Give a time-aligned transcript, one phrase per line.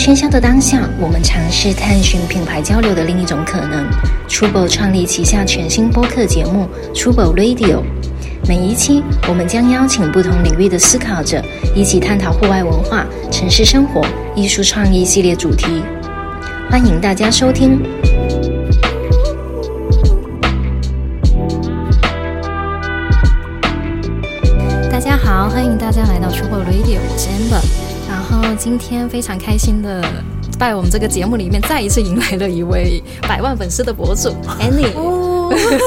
[0.00, 3.86] 喧嚣的当下，我们尝试探寻品牌交流的另一种可能。
[4.26, 7.82] Trouble 创立旗下全新播客节目 Trouble Radio，
[8.48, 11.44] 每一期我们将邀请不同领域的思考者，
[11.76, 14.02] 一起探讨户外文化、城市生活、
[14.34, 15.82] 艺术创意系列主题。
[16.70, 17.78] 欢迎大家收听。
[28.60, 30.04] 今天非常开心的，
[30.58, 34.92] 在我们这个节目里面再一次迎来了一位百万粉丝的博主 Annie。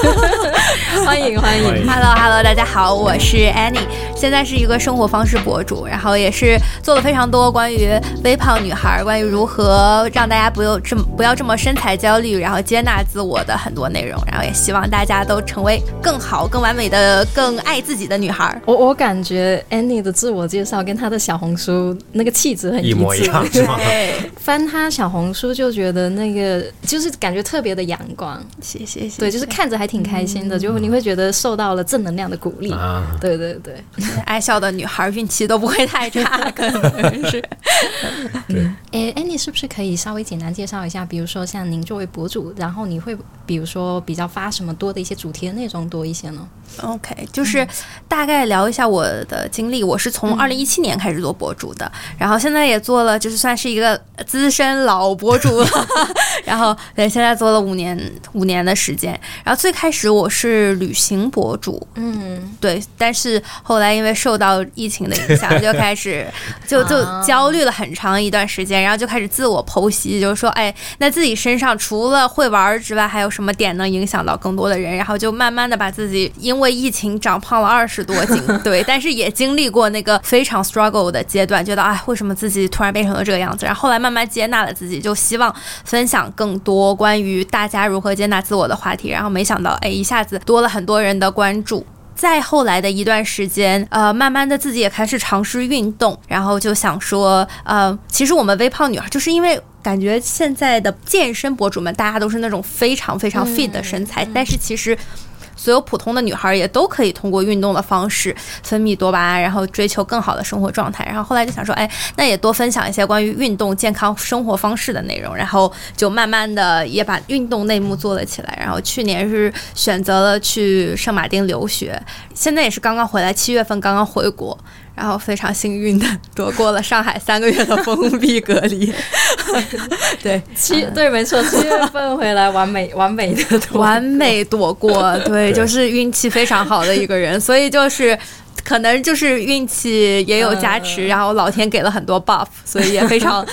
[1.05, 3.85] 欢迎欢迎，Hello Hello，大家好，我是 Annie，
[4.23, 7.89] 现在是一个生活方式博主，然后也是做了非常多关于
[8.23, 18.57] 微胖女孩，关于如何让大家不用这么不要这么身材焦虑，然后接纳自我的很多内容，然后也希望大家都成为更好、更完美的、更爱自己的女孩。
[18.65, 23.77] 我我感觉 Annie 的自我介绍跟她的小红书那个气质很一模一样，是吗？
[24.39, 29.45] 翻她小红书就觉得那个就是感觉特别的阳光，谢谢谢，对，就是。
[29.47, 32.73] 看着还挺开心的，就你会觉得受到了正能量的鼓励。
[33.19, 33.75] 对对对，
[34.25, 37.41] 爱笑的女孩运气都不会太差， 可能是。
[38.47, 41.05] 对，哎，Annie 是不是可以稍微简单介绍一下？
[41.05, 46.47] 比如说像您作为博主，然后你会比如说比较发什么多的一些主题的内容多一些呢
[46.81, 47.67] ？OK，就是
[48.07, 49.83] 大概聊一下我的经历。
[49.83, 55.67] 我是从二零一七年开始做博主的，然后现在也做了，就是算是一个资深老博主了。
[56.45, 59.19] 然后对，现在做了五年五年的时间。
[59.43, 66.25] 然后最开始我是旅行博主，嗯，对，但是后来因为受到疫情的影响，就开始
[66.67, 74.97] 就就焦虑了很长一段时间，然后就开始自我剖析，就是说，哎，那自己身上除了会玩之外，还有什么点能影响到更多的人？
[74.97, 83.65] 然后就慢慢的把自己因为为疫情长胖了二十多斤， 对，但是也经历过那个非常 struggle 的阶段，觉得哎，为什么自己突然变成了这个样子？
[83.65, 85.53] 然后后来慢慢接纳了自己，就希望
[85.83, 89.09] 分享更多关于大家如何接纳自我的话题。
[89.09, 91.85] 然后没想到，哎，一下子多了很多人的关注。
[92.15, 104.97] 再后来的一段时间，呃，慢慢的自己也开始尝试运动，然后就想说，呃，其实我们微胖女孩，就是因为感觉现在的健身博主们，大家都是那种非常非常 fit 的身材，但是其实。
[105.63, 111.05] 所有普通的女孩也都可以通过运动的方式分泌多巴胺，然后追求更好的生活状态。
[111.05, 115.33] 然后后来就想说，哎，那也多分享一些关于运动、健康生活方式的内容。
[115.33, 118.57] 然后就慢慢的也把运动内幕做了起来。
[118.59, 121.97] 然后去年是选择了去圣马丁留学，
[122.33, 124.57] 现在也是刚刚回来，七月份刚刚回国。
[124.95, 126.05] 然后非常幸运的
[126.35, 128.93] 躲过了上海三个月的封闭隔离，
[130.21, 130.41] 对。
[130.55, 138.17] 七对没错，七月份回来完美 完美的躲完美躲过，对，就是运气非常好的一个人，所以就是
[138.63, 143.45] 可能就是运气也有加持，然后老天给了很多 buff，所以也非常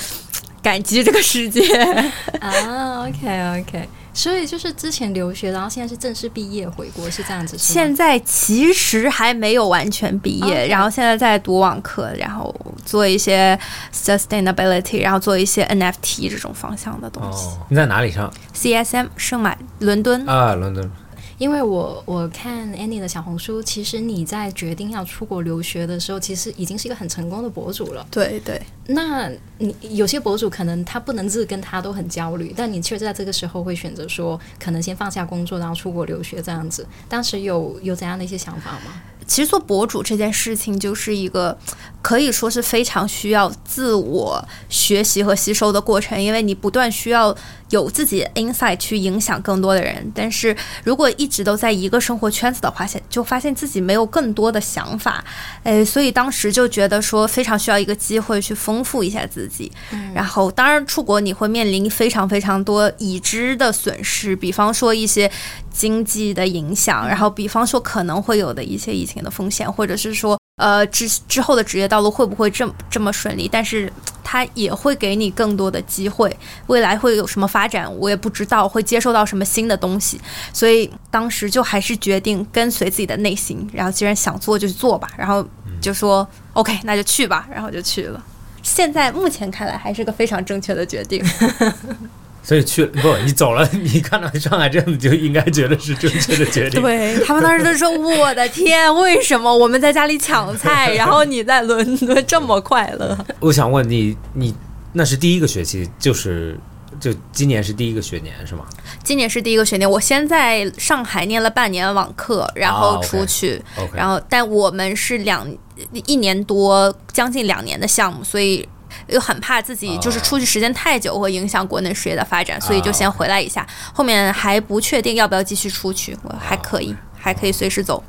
[0.63, 1.63] 感激这个世界。
[2.41, 3.07] 啊。
[3.09, 3.89] OK OK。
[4.13, 7.57] 所以就是之前留学，然后现在是正式毕业回国，是这样子。
[7.59, 12.55] 现在其实还没有完全毕业，然后现在在读网课，然后
[12.85, 13.59] 做一些
[13.95, 17.49] sustainability，然后做一些 NFT 这种方向的东西。
[17.69, 20.91] 你在哪里上？CSM 圣马伦敦啊，伦敦。
[21.41, 28.07] 因为我我看 Annie 的小红书，其实你在决定要出国留学的时候，其实已经是一个很成功的博主了。
[28.11, 36.87] 对对，那你有些博主可能他不能自跟他都很焦虑，但你却在这个时候会选择说，可能先放下工作，然后出国留学这样子。
[37.09, 39.01] 当时有有怎样的一些想法吗？
[39.27, 41.57] 其实做博主这件事情就是一个
[42.03, 47.35] 可以说是非常需要自我学习和吸收的过程，因为你不断需要
[47.71, 50.13] 有自己 insight 去影响更多的人。
[50.13, 55.25] 但是如果一直都在一个生活圈子的话，现就发现自己没有更多的想法，
[55.63, 59.71] 哎，所以当时就觉得说非常需要一个机会去丰富一下自己。
[60.13, 65.31] 然后当然出国你会面临非常非常多已知的损失，比方说一些
[65.71, 69.21] 经济的影响，然后比方说可能会有的一些疫情。
[69.21, 73.49] 的风险，或者是说，呃，之之后的职业道路会不会这么这么顺利？
[73.51, 73.91] 但是
[74.23, 76.37] 它也会给你更多的机会，
[76.67, 80.21] 未来会有什么发展，我也不知道，会接受到什么新的东西。
[80.53, 85.43] 所以当时就还是决定跟随自己的内心，然后既然想做就去做吧，然后
[85.81, 88.23] 就说 OK，那就去吧，然后就去了。
[88.63, 91.25] 现在目前看来还是个非常正确的决定。
[92.43, 96.81] 所以去不，你走了，你看到上海这样子，就应该觉得是正确的决定。
[96.81, 104.55] 对他们当时都说：“我的天，为什么我们在家里抢菜，然后你在伦敦 这么快乐？”我想问你，你
[104.95, 106.59] 那是第一个学期，就是
[106.99, 108.65] 就今年是第一个学年是吗？
[109.05, 113.63] 今年是第一个学年，我先在上海念了半年网课，然后出去，
[113.95, 115.47] 然后但我们是两
[116.07, 118.67] 一年多，将近两年的项目，所以。
[119.09, 122.93] 又很怕自己就是出去时间太久会影响国内事业的发展，所以就啊。
[122.93, 123.67] 先回来一下。
[123.93, 128.03] 后面还不确定要不要继续出去，我还可以，还可以随时走。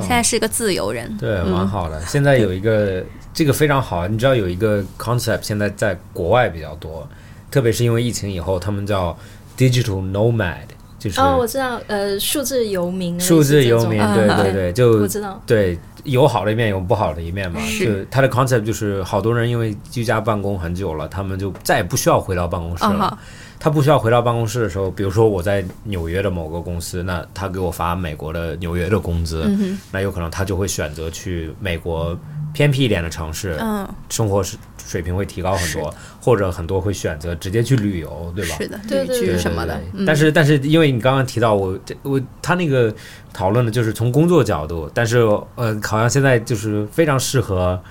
[0.00, 2.00] 现在是一个自由人，哦对，蛮好的。
[2.06, 3.04] 现在有一个
[3.34, 7.06] 这个非常好，你知道有一个 concept 现在在国外比较多，
[7.50, 9.14] 特别是因为疫情以后，他们叫
[9.58, 10.64] digital nomad，
[10.98, 17.60] 就是哦，我知道，呃，数字游民，数字游民，对对对，就我知道，对，有好的一面，有不好的一面嘛。
[17.60, 23.18] 是就它的 concept 就是，好多人因为居家办公很久了，他们就再也不需要回到办公室了。
[23.58, 29.50] 他不需要回到办公室的时候，比如说我在纽约的某个公司，那他给我发美国的纽约的工资，
[29.90, 32.14] 那有可能他就会选择去美国
[32.52, 38.56] 偏僻一点的城市，嗯，生活水水平会提高很多，或者很多会选择直接去旅游，对吧？
[38.56, 40.04] 是的，旅对对对居什么的，嗯。
[40.04, 42.94] 但是但是因为你刚刚提到我这我他那个
[43.32, 45.18] 讨论的就是从工作角度，但是
[45.54, 47.82] 呃好像现在就是非常适合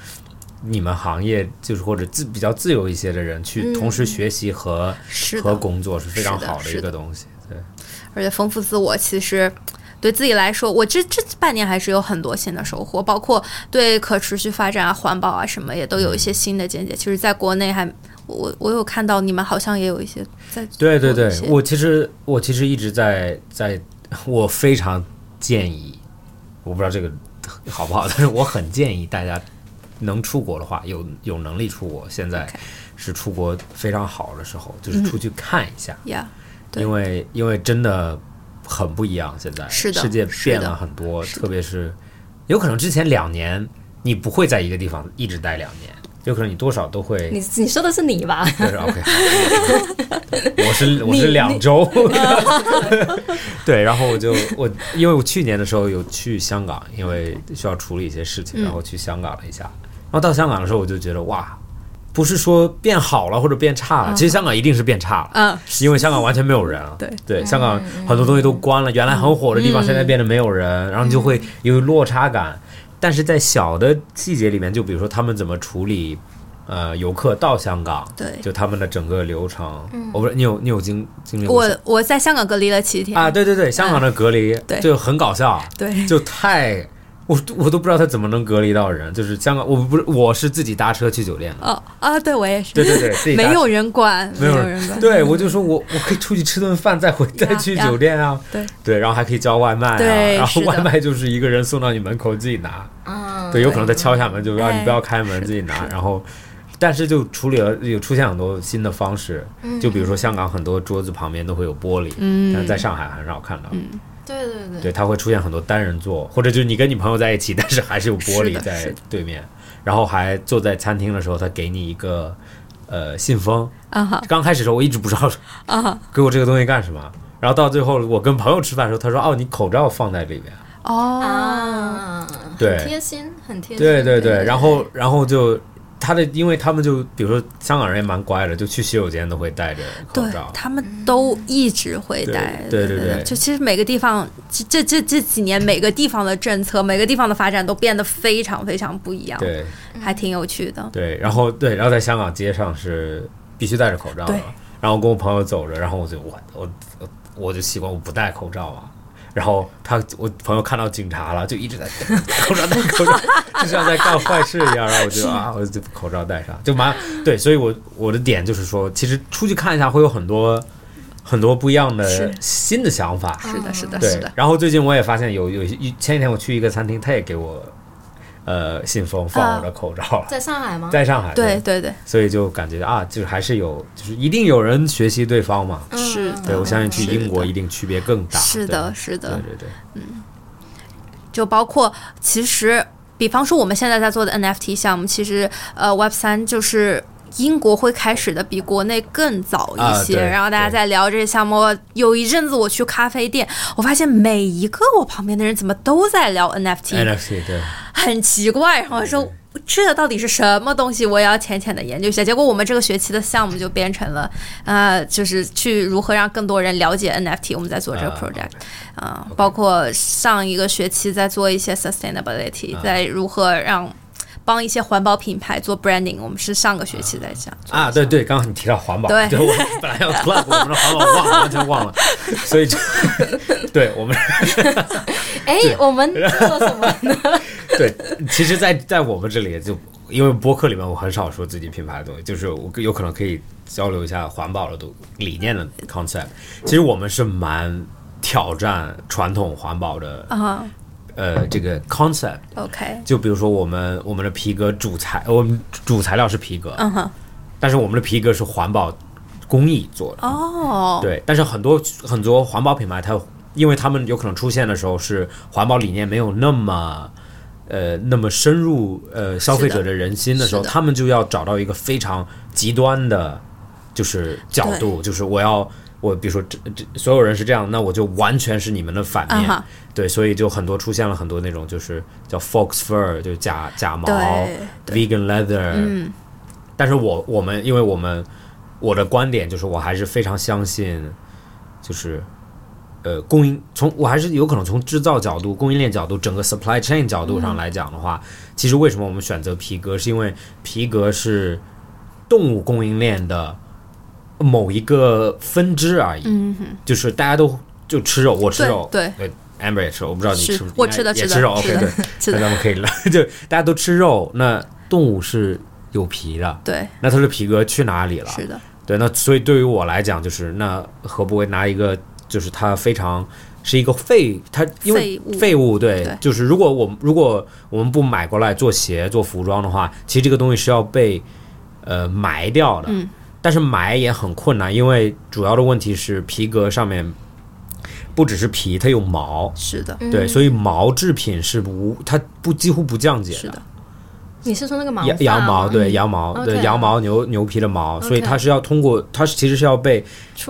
[0.61, 4.95] 你们行业就是或者自比较自由一些的人去嗯同时学习和、
[5.41, 7.25] 和工作是非常好的一个东西。
[7.49, 7.57] 对，
[8.13, 9.51] 而且丰富自我，其实
[10.03, 13.41] 对自己来说，我这这半年还是有很多新的收获，包括
[13.71, 16.93] 对可持续发展啊、环保啊什么，也都有一些新的见解。
[16.93, 17.89] 其实，在国内还
[18.27, 20.21] 我我有看到你们好像也有一些
[20.51, 23.79] 在对对对我其实我其实一直在在，
[24.25, 25.01] 我非常
[25.39, 25.97] 建议，
[26.65, 27.09] 我不知道这个
[27.69, 29.41] 好不好，但是我很建议大家
[29.99, 32.45] 能出国的话，有有能力出国，现在
[32.97, 35.97] 是出国非常好的时候，就是出去看一下，
[36.75, 38.19] 因为因为真的
[38.65, 41.93] 很不一样，现在是的世界变了很多，特别是
[42.47, 43.67] 有可能之前两年
[44.01, 45.93] 你不会在一个地方一直待两年，
[46.25, 48.45] 有可能你多少都会你你说的是你吧？
[48.57, 49.01] 对是 OK
[50.67, 51.87] 我是我是两周，
[53.65, 59.63] 对，然后我就我因为我去年的时候有去香港，因为需要处理一些事情，然后去香港了一下，
[60.11, 61.57] 然后到香港的时候我就觉得哇，
[62.13, 66.79] 不是说变好了或者变差了，其实香港一定是变差了，嗯，因为香港完全没有人。
[66.81, 66.95] 了。
[66.99, 72.57] 对对，香港很多东西都关了，原来很火的地方现在变得没有人，然后你就会有落差感。
[72.99, 76.17] 但是在小的细节里面，就比如说他们怎么处理
[76.67, 78.27] 呃游客到香港，对。
[78.41, 79.83] 就他们的整个流程，
[80.13, 83.17] 我不是你有你有经经历过我我在香港隔离了七天。
[83.17, 83.31] 啊？
[83.31, 84.79] 对对对，香港的隔离对。
[84.79, 86.05] 就很搞笑，对。
[86.05, 86.87] 就太。
[87.33, 98.39] 我我都不知道他怎么能隔离到人，就是香港，我不是我是自己搭车去酒店的，哦啊，对我也是，对对对，自己没有人管，没有人管，对，我就说我我可以出去吃顿饭，再回 再去酒店啊。
[98.51, 99.97] 对对，然后还可以叫外卖啊，
[100.37, 102.87] 然后外卖就是一个人送到你门口自己拿。
[103.05, 105.85] 嗯，对，有可能他敲一下门就让哎你不要开门，自己拿。
[105.89, 106.23] 然后，
[106.77, 109.45] 但是就处理了有出现很多新的方式，
[109.81, 113.69] 就比如说香港很多桌子旁边都会有玻璃，嗯但是在上海很少看到。
[114.25, 114.81] 对对对。
[114.81, 119.43] 对，它会出现很多单人座，或者就是你跟你朋友在一起，但是还是有玻璃在对面，
[119.83, 122.35] 然后还坐在餐厅的时候，他给你一个
[122.87, 123.69] 呃信封。
[123.89, 124.23] 啊哈。
[124.27, 125.29] 刚开始的时候我一直不知道
[125.65, 130.53] 啊给我这个东西干什么，然后到最后我跟朋友吃饭的时候，他说哦，你口罩放在里面。
[130.83, 132.27] 哦，啊，
[132.57, 132.77] 对。
[132.77, 135.57] 很贴心，很贴心，对对对，然后然后就
[136.03, 140.51] 他的，因为他们就比如说香港人也蛮乖的，就去洗手间都会戴着口对罩。
[140.53, 149.63] 他们都一直会对带，对对对对就其实每个地方，这这这这几年每个地方的政策，每个地方的发展都变得非常非常不一样，对
[150.01, 150.89] 还挺有趣的。
[150.91, 153.25] 对，然后对，然后在香港街上是
[153.57, 154.41] 必须戴着口罩的对，
[154.81, 158.89] 然后跟我朋友走着，然后我就我我我我就习惯我不戴口罩嘛。
[159.33, 163.19] 然后他，我朋友看到警察了，就一直在戴口罩，戴 口罩，
[163.61, 164.85] 就像在干坏事一样。
[164.85, 167.35] 然后我就啊，我就口罩戴上，就蛮对。
[167.35, 170.63] 所以我我的点就是说，其实出去看一下会有很多
[171.23, 173.39] 很多不一样的新的想法。
[173.41, 177.63] 是的，是的，对是的，，然后最近我也发现有有一前几天我去一个餐厅，他也给我
[178.45, 180.89] 呃信封放我的口罩了，在上海吗？
[180.91, 185.81] 在上海对，对对，所以就感觉啊，就是还是有，就是一定有人学习对方嘛。
[185.91, 188.39] 嗯是的对，我相信去英国一定区别更大。
[188.39, 190.23] 是的，是，的对，对对，嗯
[191.31, 192.85] 就包括其实，
[193.17, 197.03] 比方说我们现在在做的 NFT 项目，其实呃 Web 三就是。
[197.37, 201.63] 英国会开始的比国内更早一些，啊然后大家在聊这个项目。
[201.95, 207.03] 有一阵子我去咖啡店，我发现每一个我旁边的人怎么都在聊 NFT。
[207.03, 207.59] NFT 对，
[208.05, 208.81] 很奇怪。
[208.81, 209.27] 然后我说
[209.65, 211.05] 这到底是什么东西？
[211.05, 212.23] 我也要浅浅的研究一下。
[212.23, 214.29] 结果我们这个学期的项目就变成了，
[214.65, 217.55] 呃，就是去如何让更多人了解 NFT。
[217.55, 218.51] 我们在做这个啊 project，
[218.95, 223.93] 啊、包括上一个学期在做一些 sustainability，、啊在如何让。
[224.45, 231.93] 帮一些环保品牌做 branding，我们是上个学期在讲啊，对对，刚刚你提到环保，对我本来要 plug 我们的环保，忘了，完全忘了，
[232.45, 232.77] 所以就
[233.71, 234.15] 对我们
[235.45, 237.15] 哎，我们做什么呢？
[237.77, 237.93] 对，
[238.29, 239.77] 其实在，在我们这里就
[240.09, 246.27] 因为播客里面我很少说自己品牌的东西，就是我有可能可以交流一下环保的东理念的 concept。
[246.65, 247.85] 其实我们是蛮
[248.21, 250.63] 挑战传统环保的啊
[251.15, 252.39] 呃这个 concept。
[252.55, 257.09] ，OK，就比如说我们我们的皮革主材，我们主材料是皮革，嗯哼，
[257.59, 258.95] 但是我们的皮革是环保
[259.47, 260.27] 工艺做的。
[260.27, 263.19] 哦，对，但是很多很多环保品牌它，
[263.53, 267.09] 因为他们有可能出现的时候是环保理念没有那么。
[267.69, 273.39] 呃，那么深入呃消费者的人心的时候，他们就要找到一个非常极端的，
[273.93, 275.67] 就是角度，就是我要
[276.03, 279.63] 我比如说这这所有人是这样，那我就完全是你们的反面。
[279.95, 284.05] 对，所以就很多出现了很多那种就是叫 fox fur，就是假假毛
[284.87, 285.71] ，vegan leather。
[285.75, 286.11] 嗯，
[286.75, 288.21] 但是我我们因为我们
[288.81, 291.09] 我的观点就是我还是非常相信，
[291.81, 292.21] 就是
[293.03, 298.21] 呃供应从我还是有可能从制造角度、供应链角度、整个 supply chain 角度上来讲的话，
[298.57, 300.33] 其实为什么我们选择皮革，是因为
[300.63, 301.57] 皮革是
[302.27, 303.55] 动物供应链的
[304.43, 306.23] 某一个分支而已。
[306.25, 307.57] 嗯哼，就是大家都
[307.87, 309.31] 就吃肉，我吃肉，对对
[309.61, 315.59] ，Amber 也吃，我不知道你吃不吃，我吃的也吃肉，OK，对，那咱们可以了， 就大家都吃肉，那动物是
[315.91, 318.29] 有皮的，对，那它的皮革去哪里了？
[318.29, 321.97] 是的，对，那所以对于我来讲，就是那何不为拿一个，
[322.27, 323.25] 就是它非常
[323.63, 325.39] 是一个废，它因为废物。
[325.39, 326.17] 废物，对，对。
[326.19, 331.21] 就是如果我们如果我们不买过来做鞋做服装的话，其实这个东西是要被
[331.85, 333.07] 呃埋掉的，嗯，
[333.43, 337.13] 但是买也很困难，因为主要的问题是皮革上面
[338.15, 339.51] 不只是皮，它有毛。
[339.53, 343.61] 是的，对，所以毛制品是无，它不几乎不降解是的，
[344.43, 350.03] 你是说那个毛羊羊毛对羊毛对羊毛牛牛皮的毛，所以它是要通过它是其实是要被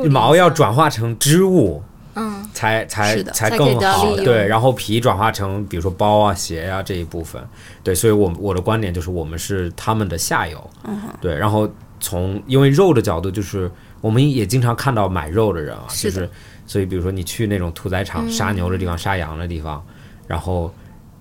[0.09, 1.81] 毛要转化成织物，
[2.13, 2.39] 嗯。
[2.53, 4.15] 才才才更好。
[4.17, 7.43] 对，然后皮转化成比如说包啊、鞋啊这一部分。
[7.81, 10.69] 对，所以我我的观点就是我们是他们的下游。
[10.83, 11.67] 嗯对，然后
[12.03, 16.29] 从因为肉的角度，就是我们也经常看到买肉的人啊，是就是
[16.67, 19.83] 所以比如说你去那种屠宰场杀牛的地方、杀羊的地方，
[20.27, 20.71] 然后。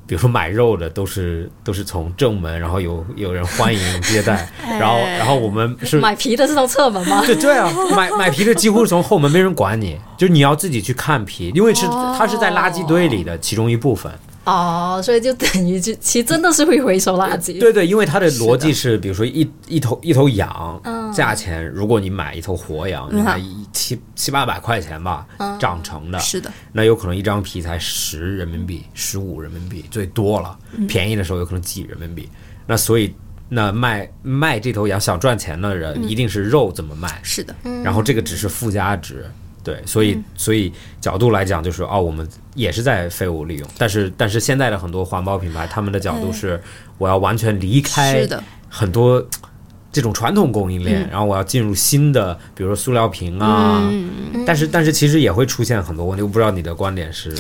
[0.04, 4.46] 比如说买肉的都是 都是从正门，然后有有人欢迎接待，
[4.78, 7.22] 然后然后我们是买皮的是从侧门吗？
[7.24, 14.12] 对对啊，买买皮的几乎是从后门，没人管你，就是你要自己去看皮，因为是它是在垃圾堆里的其中一部分。
[14.44, 17.60] 哦，所以就等于就 其实真的是会回收垃圾。
[17.60, 25.26] 对对，因为它的逻辑是，比如说一一头一头羊，价钱如果你买一头活羊，你买一七七八百块钱吧，
[25.60, 30.58] 长成的，是的，那有可能一张皮才十人民币、十五人民币最多了，
[30.88, 32.28] 便宜的时候有可能几人民币。
[32.66, 33.14] 那所以，
[33.48, 39.24] 那卖卖这头羊想赚钱的人，一定是肉怎么卖，是的，然后这个只是附加值。
[39.64, 46.60] 对，所以所以角度来讲，就是哦，我们也是在废物利用，但是但是现在的很多环保品牌，他们的角度是，
[46.98, 48.26] 我要完全离开，
[48.68, 49.24] 很多
[49.92, 53.86] 这种传统供应链，然后我要进入新的，比如说塑料瓶啊，
[54.46, 57.30] 但是但是其实也会出现很多问题，我不知道你的观点是，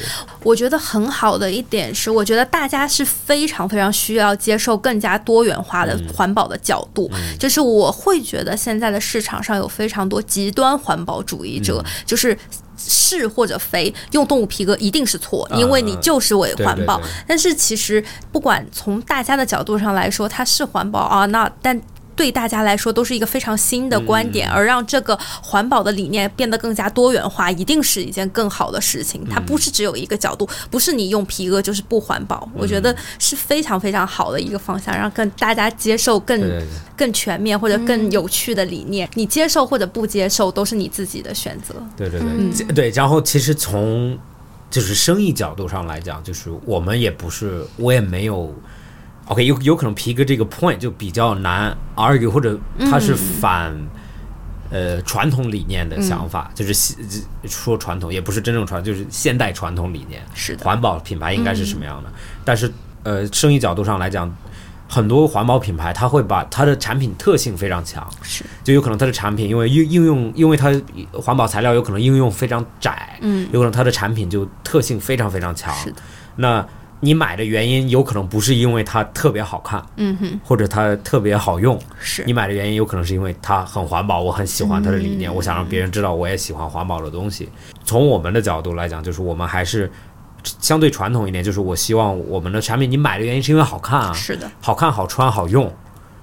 [0.42, 7.10] 我觉得很好的一点是，我觉得大家是非常非常需要接受更加多元化的环保的角度。
[7.38, 12.36] 就是我会觉得现在的市场上有非常多极端环保主义者，就是。
[12.84, 16.96] 是或者非用动物皮革一定是错，因为你就是为环保。
[16.96, 21.80] 对对对但是其实不管从大家的角度上来说，它是环保啊，那但。
[22.14, 29.24] 对大家来说都是一个非常新的观点，而让这个环保的理念变得更加多元化，一定是一件更好的事情。
[29.28, 32.48] 它不是只有一个角度，不是你用皮革就是不环保。
[32.54, 36.66] 我觉得是非常非常好的一个方向，让更大家接受更对对对
[36.96, 39.08] 更全面或者更有趣的理念。
[39.14, 41.74] 你接受或者不接受都是你自己的选择。
[41.96, 44.18] 对对对、对，然后其实从
[44.70, 48.54] 就是生意角度上来讲，就是我们也不是，我也没有。
[49.32, 53.74] OK，有有可能皮革这个 point 就比较难 argue，或者它是反、
[54.68, 56.96] 呃传统理念的想法，就是现
[57.44, 60.22] 说传统也不是真正传，就是现代传统理念。
[60.34, 62.12] 是的，环保品牌应该是什么样的？
[62.44, 62.70] 但是
[63.04, 64.30] 呃，生意角度上来讲，
[64.86, 68.44] 很多环保品牌它会把它的产品特性非常强，是。
[68.62, 70.70] 就有可能它的产品因为应应用，因为它
[71.14, 75.74] 环保材料有可能应用非常窄，嗯，有可能它的产品就特性非常非常强。
[75.74, 76.02] 是的，
[76.36, 76.66] 那
[77.04, 82.22] 你买的原因有可能不是因为它特别好看，嗯哼，或者它特别好用，是。
[82.24, 85.34] 你买的原因有可能是因为它很环保，我很喜欢它的理念，嗯。
[85.34, 87.48] 我想让别人知道我也喜欢环保的东西。
[87.84, 89.90] 从我们的角度来讲，就是我们还是
[90.60, 95.72] 相对传统一点，就是我希望我们的产品你买的原因是因为好看啊，是的，好看、好穿、好用，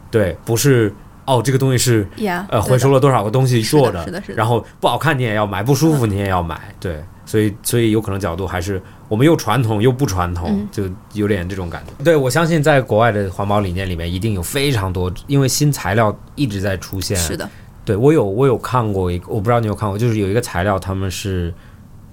[0.10, 0.94] 对，不是
[1.30, 4.34] 哦，这个东西是呀，呃，回收了多少个东西做是的是的是的。
[4.34, 10.68] 然后不好看你也要买，不舒服你也要买，对，所以所以有可能角度还是我们又传统又不传统，嗯。
[10.72, 10.84] 就
[11.14, 12.04] 有点这种感觉。
[12.04, 17.16] 对我相信在国外的环保理念里面一定有非常多，因为新材料一直在出现。
[17.16, 17.48] 是的，
[17.86, 21.54] 对我有我有看过一个，我不知道你有看过，就是有一个材料，他们是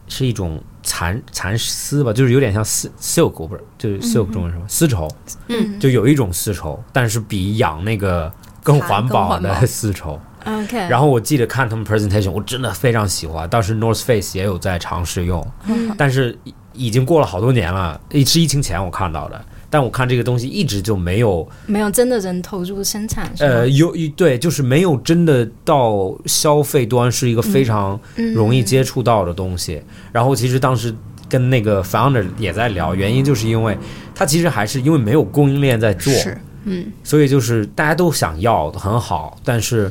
[0.08, 5.08] 是一种蚕蚕丝吧，就是有点像丝 silk，我不是就是 silk 中文是什么丝绸，
[5.48, 8.32] 嗯，就有一种丝绸，但是比养那个
[8.66, 10.20] 更环保的 丝绸。
[10.44, 13.48] OK，然后我记得看他们 presentation，我真的非常喜欢。
[13.48, 19.40] 当时 North Face 也有在尝试用，嗯但是已已经过了好多年了，是疫情前我看到的。
[19.68, 29.82] 但我看这个东西一直就没有，没有真的人投入生产，呃，有一对，就是没有真的到消费端是一个非常嗯容易接触到的东西。
[30.12, 30.94] 然后其实当时
[31.28, 33.76] 跟那个 founder 也在聊，原因就是因为
[34.14, 39.90] 它其实还是因为没有供应链在做，是，嗯，所以就是大家都想要很好，但是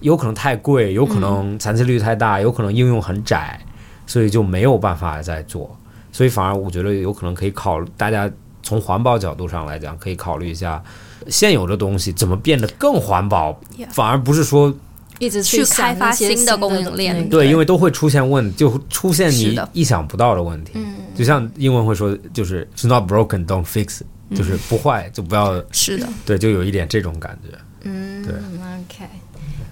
[0.00, 3.60] 有可能太贵，有可能残次率太大，有可能应用很窄，
[4.06, 5.76] 所以就没有办法再做。
[6.12, 8.30] 所以反而我觉得有可能可以考虑，大家
[8.62, 10.82] 从环保角度上来讲，可以考虑一下
[11.28, 13.58] 现有的东西怎么变得更环保
[13.90, 14.72] 反而不是说
[15.18, 20.72] 一直去开发新的供应链对，因为都会出现问，就出现你意想不到的问题。
[21.14, 26.08] 就像英文会说，就是 “it's not broken, don't fix it”，就是不坏就不要，是的。
[26.24, 27.56] 对，就有一点这种感觉。
[27.84, 29.10] 嗯对，OK。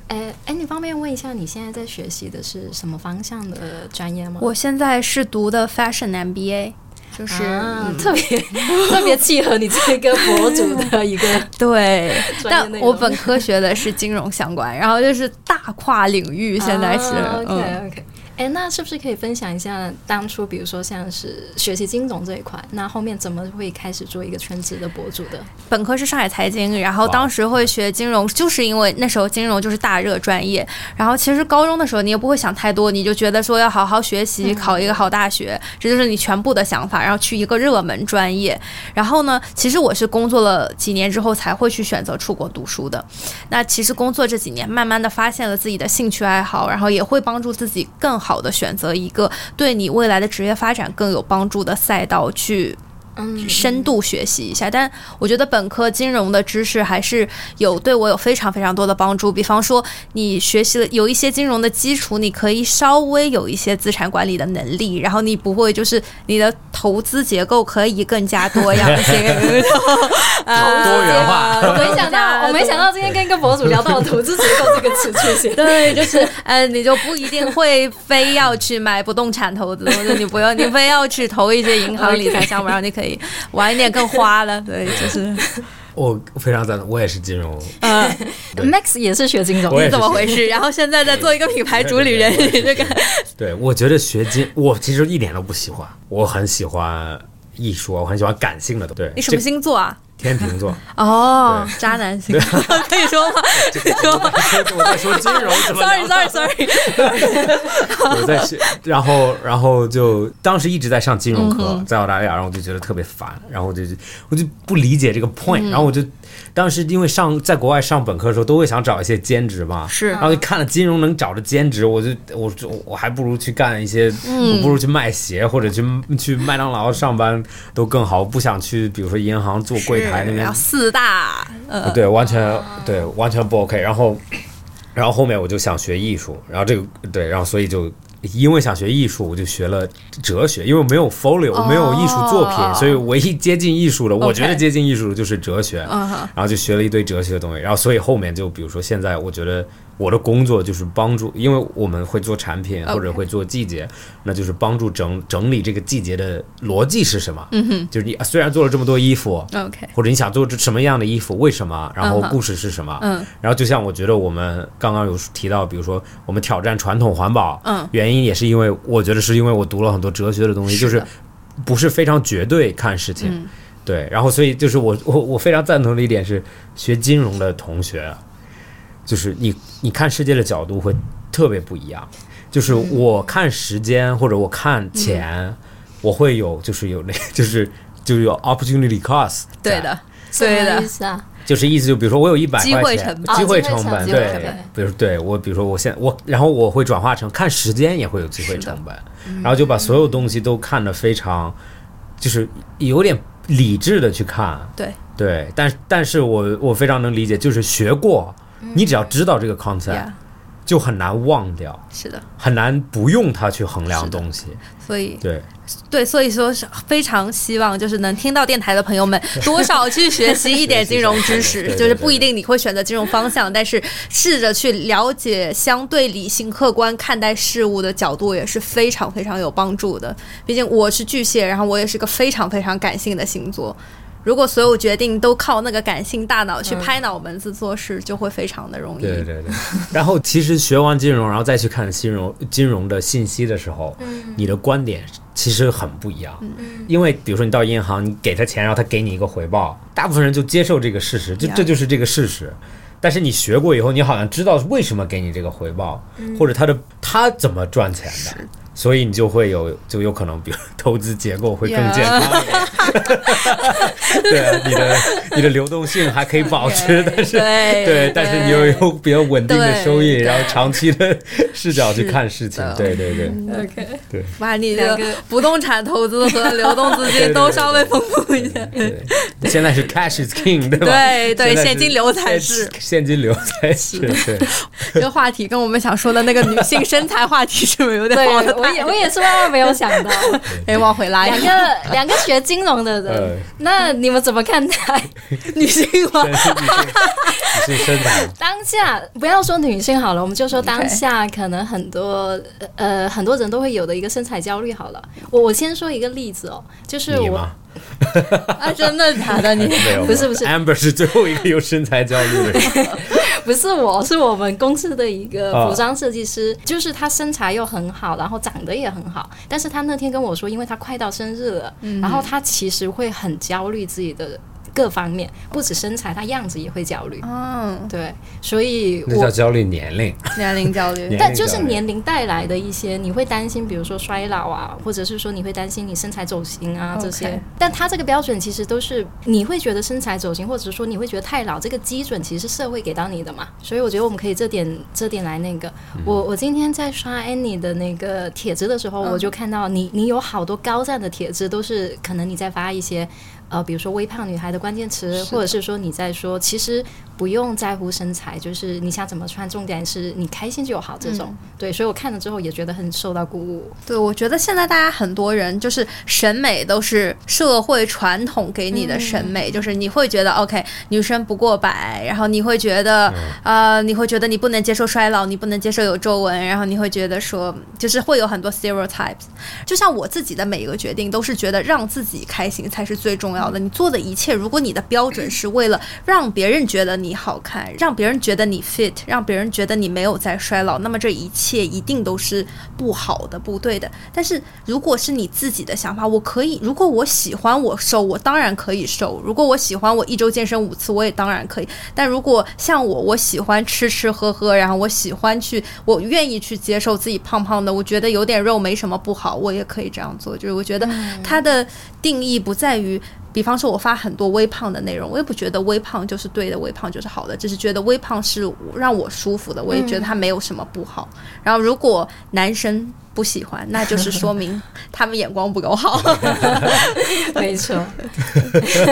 [0.09, 4.40] 哎哎，你方便问一下，你现在在学习的是什么方向的专业吗？
[4.43, 6.73] 我现在是读的 Fashion MBA，
[7.17, 8.38] 就是、啊嗯特别
[8.88, 17.11] 特别契合你这个博主的一个 对，但我本科学的是金融相关，然后就是大跨领域，现在是、
[17.45, 18.05] OK OK。
[18.40, 25.38] 哎，那是不是可以分享一下当初，比如说像是学习金融这一块，那后面怎么会开始做一个全职的博主的？
[25.68, 30.66] 本科是上海财经，然后当时会学金融，就是因为那时候金融就是大热专业。
[30.97, 38.59] 然后其实高中的时候你也不会想太多，你就觉得说要好好学习，考一个好大学，这就是你全部的想法，然后去一个热门专业。
[38.94, 43.05] 然后呢，其实我是工作了几年之后才会去选择出国读书的。
[43.50, 52.79] 那其实工作这几年，慢慢的发现了自己的兴趣爱好，然后也会帮助自己更好好的选择一个对你未来的职业发展更有帮助的赛道去，
[53.49, 54.70] 深度学习一下。
[54.70, 59.33] 但我觉得本科金融的知识还是有对我有非常非常多的帮助。
[59.33, 69.14] 比方说，你学习了有一些金融的基础，你可以稍微有一些资产管理的能力，然后你不会就是你的投资结构可以更加多样性，
[70.44, 75.55] 呃 多元化我没想到，我没想到今天跟一个博主聊到投资结构这个词出现。
[75.57, 83.19] 对，就是呃，你就不一定会非要去买不动产投资，或者你不用，你非要去投一些银行理财项目， 然后你可以
[83.53, 84.61] 晚一点更花了。
[84.67, 85.35] 对，就是
[85.95, 88.09] 我非常赞同，我也是金融，呃，
[88.55, 90.47] 对 Max 也是学金融你怎么回事？
[90.47, 92.87] 然后现在在做一个品牌主理人，你这个
[93.37, 97.19] 对我觉得学金，我其实一点都不喜欢，我很喜欢
[97.57, 99.03] 艺术，我很喜欢感性的东西。
[99.03, 99.99] 对，你什么星座啊？
[100.20, 103.42] 天秤座，哦，渣男星座 可以说吗？
[103.72, 104.30] 可以说吗
[104.76, 106.68] 我在说金融，， sorry，sorry，sorry。
[108.20, 113.83] 我在学，然后然后就当时一直在上金融课，嗯在澳大利亚，然后我就觉得特别烦，然后我就
[114.28, 116.02] 我就不理解这个 point，、然嗯后我就
[116.53, 120.09] 当时因为上在国外上本科的时候都会想找一些兼职嘛，是。
[120.11, 125.85] 然后就看了金融能找着兼职，我就我就我还不如去干一些，嗯我不如去卖鞋或者去
[126.18, 127.42] 去麦当劳上班
[127.74, 130.53] 都更好，我不想去比如说银行做柜台那边。
[130.55, 133.81] 四大，呃，对，完全对，完全不 OK。
[133.81, 134.16] 然后，
[134.94, 137.90] 然后后面我就想学艺术，然后这个对，然后所以就
[138.35, 139.88] 因为想学艺术，我就学了
[140.22, 145.78] 哲学，因为我没有 folio，我没有艺术作品，哦所以唯一接近艺术的，我觉得接近艺术的就是哲学。
[145.80, 149.66] 然后就学了一堆哲学的东西，然后所以后面就比如说现在，我觉得
[150.01, 153.87] 我的工作就是帮助，因为我们会做产品或者会做季节，
[154.23, 157.47] 那就是帮助整整理这个季节的逻辑是什么。
[157.53, 157.89] 嗯哼。
[157.91, 163.23] 就是你虽然做了这么多衣服，，OK，或者你想做这什么样的衣服，为什么，然后故事是什么，嗯。
[163.43, 167.87] 然后就像我觉得我们刚刚有提到，比如说我们挑战传统环保，嗯。
[167.93, 171.05] 原因也是因为我觉得是因为我读了很多哲学的东西，就是
[171.67, 173.47] 不是非常绝对看事情，嗯。
[173.85, 176.43] 对，然后所以就是我我我非常赞同的一点是，
[176.75, 178.17] 学金融的同学啊，
[179.11, 180.94] 就是你你看世界的角度会
[181.33, 182.09] 特别不一样，
[182.49, 182.88] 就是嗯。
[182.92, 185.53] 我看时间或者我看钱，
[186.01, 187.68] 我会有就是有那就是
[188.05, 189.99] 就是有 opportunity cost，对的，
[190.38, 191.25] 对的意，思啊？
[191.44, 198.94] 就是意思就比如说我有一百块钱会成本机会成成本，对比如对我比如说我现我然后我会转化成看时间也会有机会成本，
[199.42, 201.53] 然后就把所有东西都看得非常
[202.20, 204.94] 就是有点理智的去看，对。
[205.16, 208.35] 对，但但是我我非常能理解，就是学过
[208.75, 210.12] 你只要知道这个 concept，、Yeah，
[210.64, 214.46] 就很难忘掉，是的，很难不用它去衡量东西。
[214.87, 215.40] 所以对，
[215.88, 230.14] 对，所以说是非常希望就是能听到电台的朋友们 多少去学习一点金融知识，就是不一定你会选择金融方向，但是试着去了解相对理性、客观看待事物的角度也是非常非常有帮助的。
[230.44, 233.77] 毕竟我是巨蟹，然后我也是个非常非常感性的星座。
[234.22, 239.02] 如果所有决定都靠那个感性大脑去拍脑门子做事，就会非常的容易。
[239.02, 239.44] 对对对。
[239.92, 243.96] 然后其实学完金融，然后再去看金融金融的信息的时候，
[244.37, 245.04] 你的观点
[245.35, 246.38] 其实很不一样。
[246.87, 252.52] 因为比如说你到银行，你给他钱，然后他给你一个回报，大部分人就接受这个事实，就这就是这个事实。
[253.00, 256.04] 但是你学过以后，你好像知道为什么给你这个回报，
[256.38, 258.46] 或者他的他怎么赚钱的。
[258.74, 262.42] 所以你就会有，就有可能，比如投资结构会更健康。
[262.42, 263.20] 一点。
[264.22, 264.96] 对啊，你的
[265.37, 271.16] 你的流动性还可以保持，但是对对，但是你又有比较稳定的收益，然后长期的
[271.52, 273.30] 视角去看事情，对对对。
[273.54, 274.24] OK，对。
[274.38, 278.61] 把你的不动产投资和流动资金都稍微丰富一下。
[278.72, 279.04] 对。
[279.48, 280.87] 现在是 cash is king，对吧？
[280.87, 282.64] 对对现金流才是。
[282.78, 284.38] 现现金流才是，对。
[284.94, 288.18] 这个话题跟我们想说的那个女性身材话题是不是有点
[288.61, 290.11] 我也 我也是万万没有想到，
[290.66, 291.46] 哎，往回拉两，个
[291.92, 295.03] 两个学金融的人 嗯，那你们怎么看待
[295.55, 296.23] 女性化？
[296.25, 296.55] 女性
[297.68, 299.01] 女性身材，当下？
[299.18, 302.38] 不要说女性好了，我们就说当下可能很多
[302.77, 305.03] 呃很多人都会有的一个身材焦虑好了。
[305.31, 307.38] 我我先说一个例子哦，就是我？
[308.59, 309.55] 啊，真的假的？
[309.55, 309.68] 你，
[310.07, 312.88] 不是不是，Amber 是最后一个有身材焦虑的人。
[313.44, 315.68] 不是我，是我们公司的一个啊。
[315.68, 322.00] 服装设计师，就是他身材又很好，然后长得也很好，但是他那天跟我说，因为他快到生日了，嗯。
[322.00, 324.38] 然后他其实会很焦虑自己的
[324.74, 327.20] 各方面，不止身材，他样子也会焦虑。
[327.22, 331.16] 嗯，对，所以我那叫焦虑年龄， 年龄焦虑。
[331.18, 337.40] 但就是年龄带来的一些，你会担心，比如说衰老啊，或者是说你会担心你身材走形啊这些。
[337.59, 343.48] 但他这个标准其实都是你会觉得身材走形，或者是说你会觉得太老，这个基准其实是社会给到你的嘛。
[343.62, 345.68] 所以我觉得我们可以这点这点来那个。
[345.96, 353.06] 嗯我我今天在刷 Annie 的那个帖子的时候，我就看到你你有好多高赞的帖子，都是可能你在发一些。
[353.51, 356.83] 呃，比如说微胖女孩的关键词，或者是说你在说，其实
[357.17, 360.97] 不用在乎身材，就是你想怎么穿，重点是你开心就好。
[360.99, 363.71] 这种、对，所以我看了之后也觉得很受到鼓舞。
[363.85, 379.27] 对，我觉得现在大家很多人就是审美都是社会传统给你的审美，就是你会觉得 OK，女生不过百，然后你会觉得、呃，你会觉得你不能接受衰老，你不能接受有皱纹，然后你会觉得说，就是会有很多 stereotypes。
[379.67, 383.61] 就像我自己的每一个决定，都是觉得让自己开心才是最重要的。
[383.61, 392.44] 你做的一切，如果你的标准是为了让别人觉得你好看，让别人觉得你 fit，让别人觉得你没有在衰老，那么这一切一定都是
[392.76, 393.88] 不好的、不对的。
[394.12, 401.68] 但是如果是你自己的想法，我可以，如果我喜欢我瘦，我当然可以瘦；如果我喜欢我一周健身五次，我也当然可以。
[401.94, 410.37] 但如果像我，我喜欢吃吃喝喝，然后我喜欢去，我愿意去接受自己胖胖的，我觉得有点肉没什么不好，我也可以这样做。
[410.37, 410.88] 就是我觉得
[411.22, 411.64] 它的
[412.01, 413.01] 定义不在于。
[413.33, 421.09] 比方说，我发很多微胖的内容，我也不觉得微胖就是对的，微胖就是好的，只是觉得微胖是让我舒服的，我也觉得它没有什么不好。
[421.45, 426.00] 然后，如果男生不喜欢，那就是说明 他们眼光不够好。
[427.37, 427.76] 没错，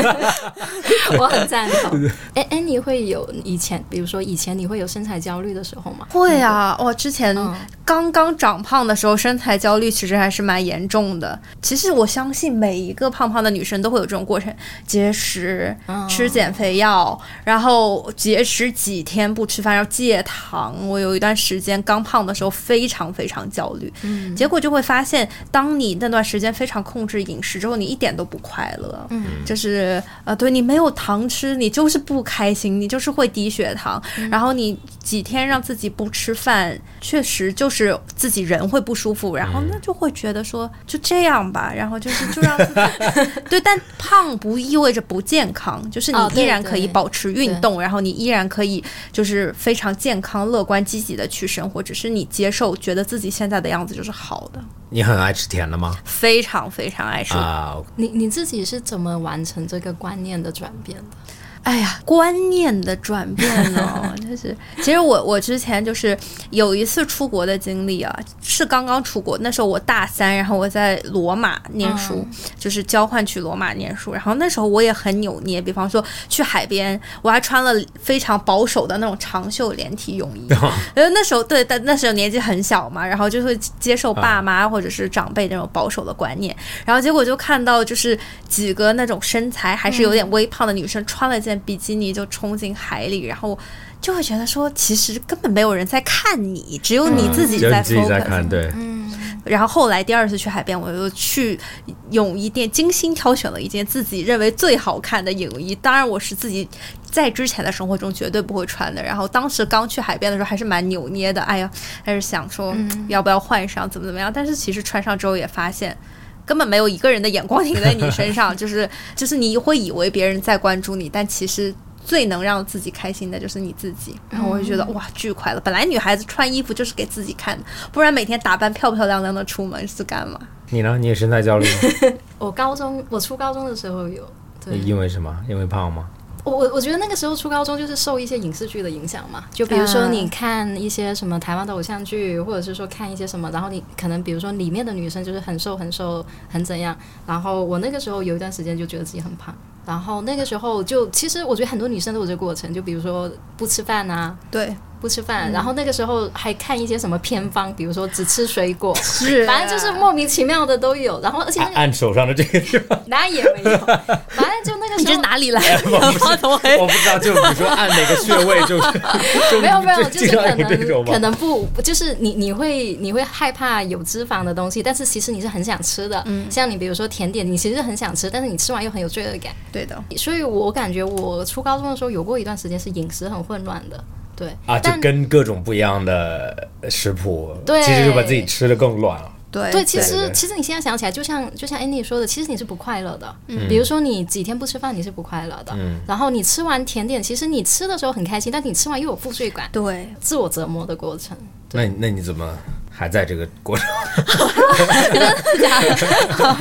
[1.19, 1.99] 我很赞同。
[2.35, 6.07] 哎，安妮会有以前，比如说以前你会有身材焦虑的时候吗？
[6.11, 7.55] 会啊，我之前嗯
[7.87, 11.41] 刚刚长胖的时候，身材焦虑其实还是蛮严重的。
[11.63, 14.55] 其实我相信每一个胖胖的女生都会有这种过程：
[14.87, 15.75] 节食、
[16.07, 20.87] 吃减肥药，然后节食几天不吃饭，要戒糖。
[20.87, 23.91] 我有一段时间刚胖的时候，非常非常焦虑。
[24.37, 29.07] 结果就会发现，当你那段时间非常控制饮食之后，你一点都不快乐。
[29.11, 34.03] 嗯，就是呃，对你没有糖吃，你就是不开心，你就是会低血糖。
[34.31, 55.99] 然后你几天让自己不吃饭，确实就是自己人会不舒服，然后那就会觉得说就这样吧， 然后就是就让自己 对，但胖不意味着不健康，就是你依然可以保持运动，然后你依然可以就是非常健康、乐观、积极的去生活，只是你接受，觉得自己现在的样子就是好的，你很爱吃甜的吗？
[56.05, 57.35] 非常非常爱吃。
[57.35, 61.17] 啊，你你自己是怎么完成这个观念的转变的？
[61.65, 64.57] 哎呀，观念的转变呢， 就是。
[64.83, 66.17] 其实我我之前就是
[66.51, 72.27] 有一次出国的经历啊，是刚刚出国，那时候我大三，然后我在罗马念书，
[72.59, 80.47] 就是交换去罗马念书，然后那时候我也很扭捏，比方说去海边，我还穿了非常保守的那种长袖连体泳衣，
[80.97, 88.19] 因 为那时候对，但那时候年纪很小嘛，然后就会接受爸妈或者是长辈那种保守的观念，然后结果就看到就是
[88.49, 93.59] 几个那种身材还是有点微胖的女生穿了件比基尼就冲进海里，然后
[94.01, 97.83] 就会觉得说，其实根本没有人在看你，只有你自己在
[98.21, 98.71] 看，对，
[99.45, 101.59] 然后后来第二次去海边，我又去
[102.11, 105.75] 泳衣店精心挑选了一件自己认为最好看的泳衣。
[105.77, 106.69] 当然，我是自己
[107.11, 109.03] 在之前的生活中绝对不会穿的。
[109.03, 111.71] 然后当时刚去海边的时候还是蛮扭捏的，哎呀，
[112.05, 112.77] 还是想说
[113.09, 114.31] 要不要换上，怎么怎么样。
[114.33, 115.97] 但是其实穿上之后也发现。
[116.49, 124.19] 根本没有一个人的眼光停在你身上， 就是就是你会以为别人在关注你，但其实最能让自己开心的就是你自己。
[124.31, 125.61] 然后我就觉得哇，巨快乐！
[125.61, 130.41] 本来女孩子穿衣服就是给自己看的，不然每天打扮漂漂亮亮的出门是干嘛？
[130.71, 130.97] 你呢？
[130.99, 132.13] 你也身材焦虑吗？
[132.39, 134.27] 我高中，我初高中的时候有，
[134.65, 135.37] 对，因为什么？
[135.49, 136.09] 因为胖吗？
[136.49, 149.55] 我我我觉得那个时候初高中就是受一些影视剧的影响嘛，就比如说你看一些什么台湾的偶像剧，或者是说看一些什么，然后你可能比如说里面的女生就是很瘦很瘦很怎样，然后我那个时候有一段时间就觉得自己很胖，
[149.87, 163.01] 然后那个时候就其实我觉得很多女生都有这个过程，就比如说不吃饭啊，对，不吃饭，然后那个时候还看一些什么偏方，比如说只吃水果，是反正就是莫名其妙的都有，然后而且那个按按手上的这个是吧？
[163.07, 165.83] 哪也没有，反正就那个你这时候 哪里来的？
[165.91, 176.23] 我不知道，就比如说按哪个穴位，就是没有没有，就就是可有这种吗能可能不就是你你会你会害怕有脂肪的东西，但是其实你是很想吃的。
[176.27, 179.53] 嗯像你比如说甜点，你其实很想吃，但是你吃完又很有罪恶感。
[179.73, 184.03] 对的，所以我感觉我初高中的时候有过一段时间是饮食很混乱的。
[184.39, 189.33] 对啊，就跟各种不一样的食谱，对其实就把自己吃的更乱了。
[189.51, 193.35] 对对，其实其实你现在想起来，就像就像 Andy 说的，其实你是不快乐的。
[193.47, 195.73] 嗯比如说你几天不吃饭，你是不快乐的。
[195.75, 201.37] 嗯然后你吃完甜点，其实你吃的时候很开心，但你吃完又有负罪感，对，自我折磨的过程。
[201.73, 202.57] 那那你怎么
[202.99, 203.87] 还在这个过程？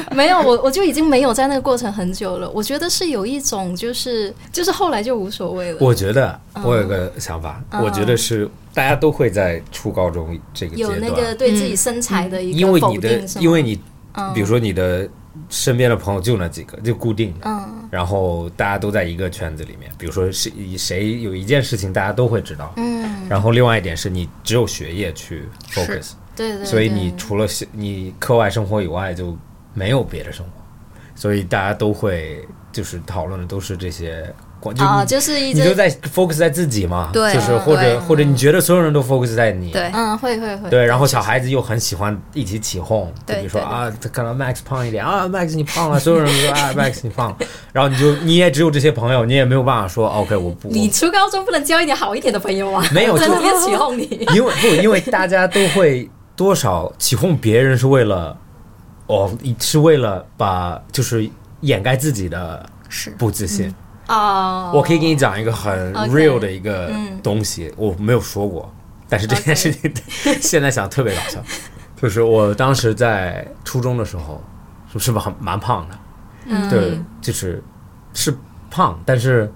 [0.15, 2.47] 没有，我我就已经没有在那个过程很久了。
[2.51, 5.77] 我觉得是有一种，就是就是后来就无所谓了。
[5.81, 13.81] 我觉得嗯我有个想法，我觉得是大家都会在初高中这个阶段，有那个对自己身材的一因个因为你的定，因为你
[14.13, 15.09] 嗯比如说你的
[15.49, 19.89] 身边的朋友就那几个，就固定的，嗯然后大家都在一个圈子里面。
[19.97, 22.73] 比如说谁谁有一件事情，大家都会知道。
[22.77, 29.35] 嗯，然后另外一点是你只有学业去 focus，对对对，所以你除了学你课外生活以外就
[29.73, 30.51] 没有别的生活，
[31.15, 39.89] 所以大家都会就是讨论的都是这些关，就啊，你就是一直你就在 focus 在自己嘛，对就是或者或者你觉得所有人都 focus 在你，对。
[39.93, 40.69] 嗯会会会。
[40.69, 47.37] 对，然后小孩子又很喜欢一起起哄，就对比如说啊，他看到 Max 胖一点啊，Max 你胖了，所有人都说啊 Max 你胖，
[47.71, 54.27] 然后你就你也只有这些朋友，你也没有办法说 OK 我不，你初高中不能交一点好一点的朋友啊，没有就在那边起哄你。
[54.33, 58.37] 因为不因为大家都会多少起哄别人是为了
[59.07, 61.29] 哦是为了把就是
[61.61, 63.09] 掩盖自己的是。
[63.17, 63.73] 不自信。
[64.07, 67.19] 哦，我可以给你讲一个很 real 的一个嗯。
[67.21, 68.73] 东西，我没有说过，
[69.09, 69.91] 但是这件事情
[70.39, 71.43] 现在想特别搞笑，
[72.01, 74.41] 就是我当时在初中的时候，
[74.93, 75.99] 是是不是很蛮胖的？
[76.45, 76.69] 嗯。
[76.69, 77.61] 对，就是
[78.13, 78.33] 是
[78.69, 79.51] 胖，但是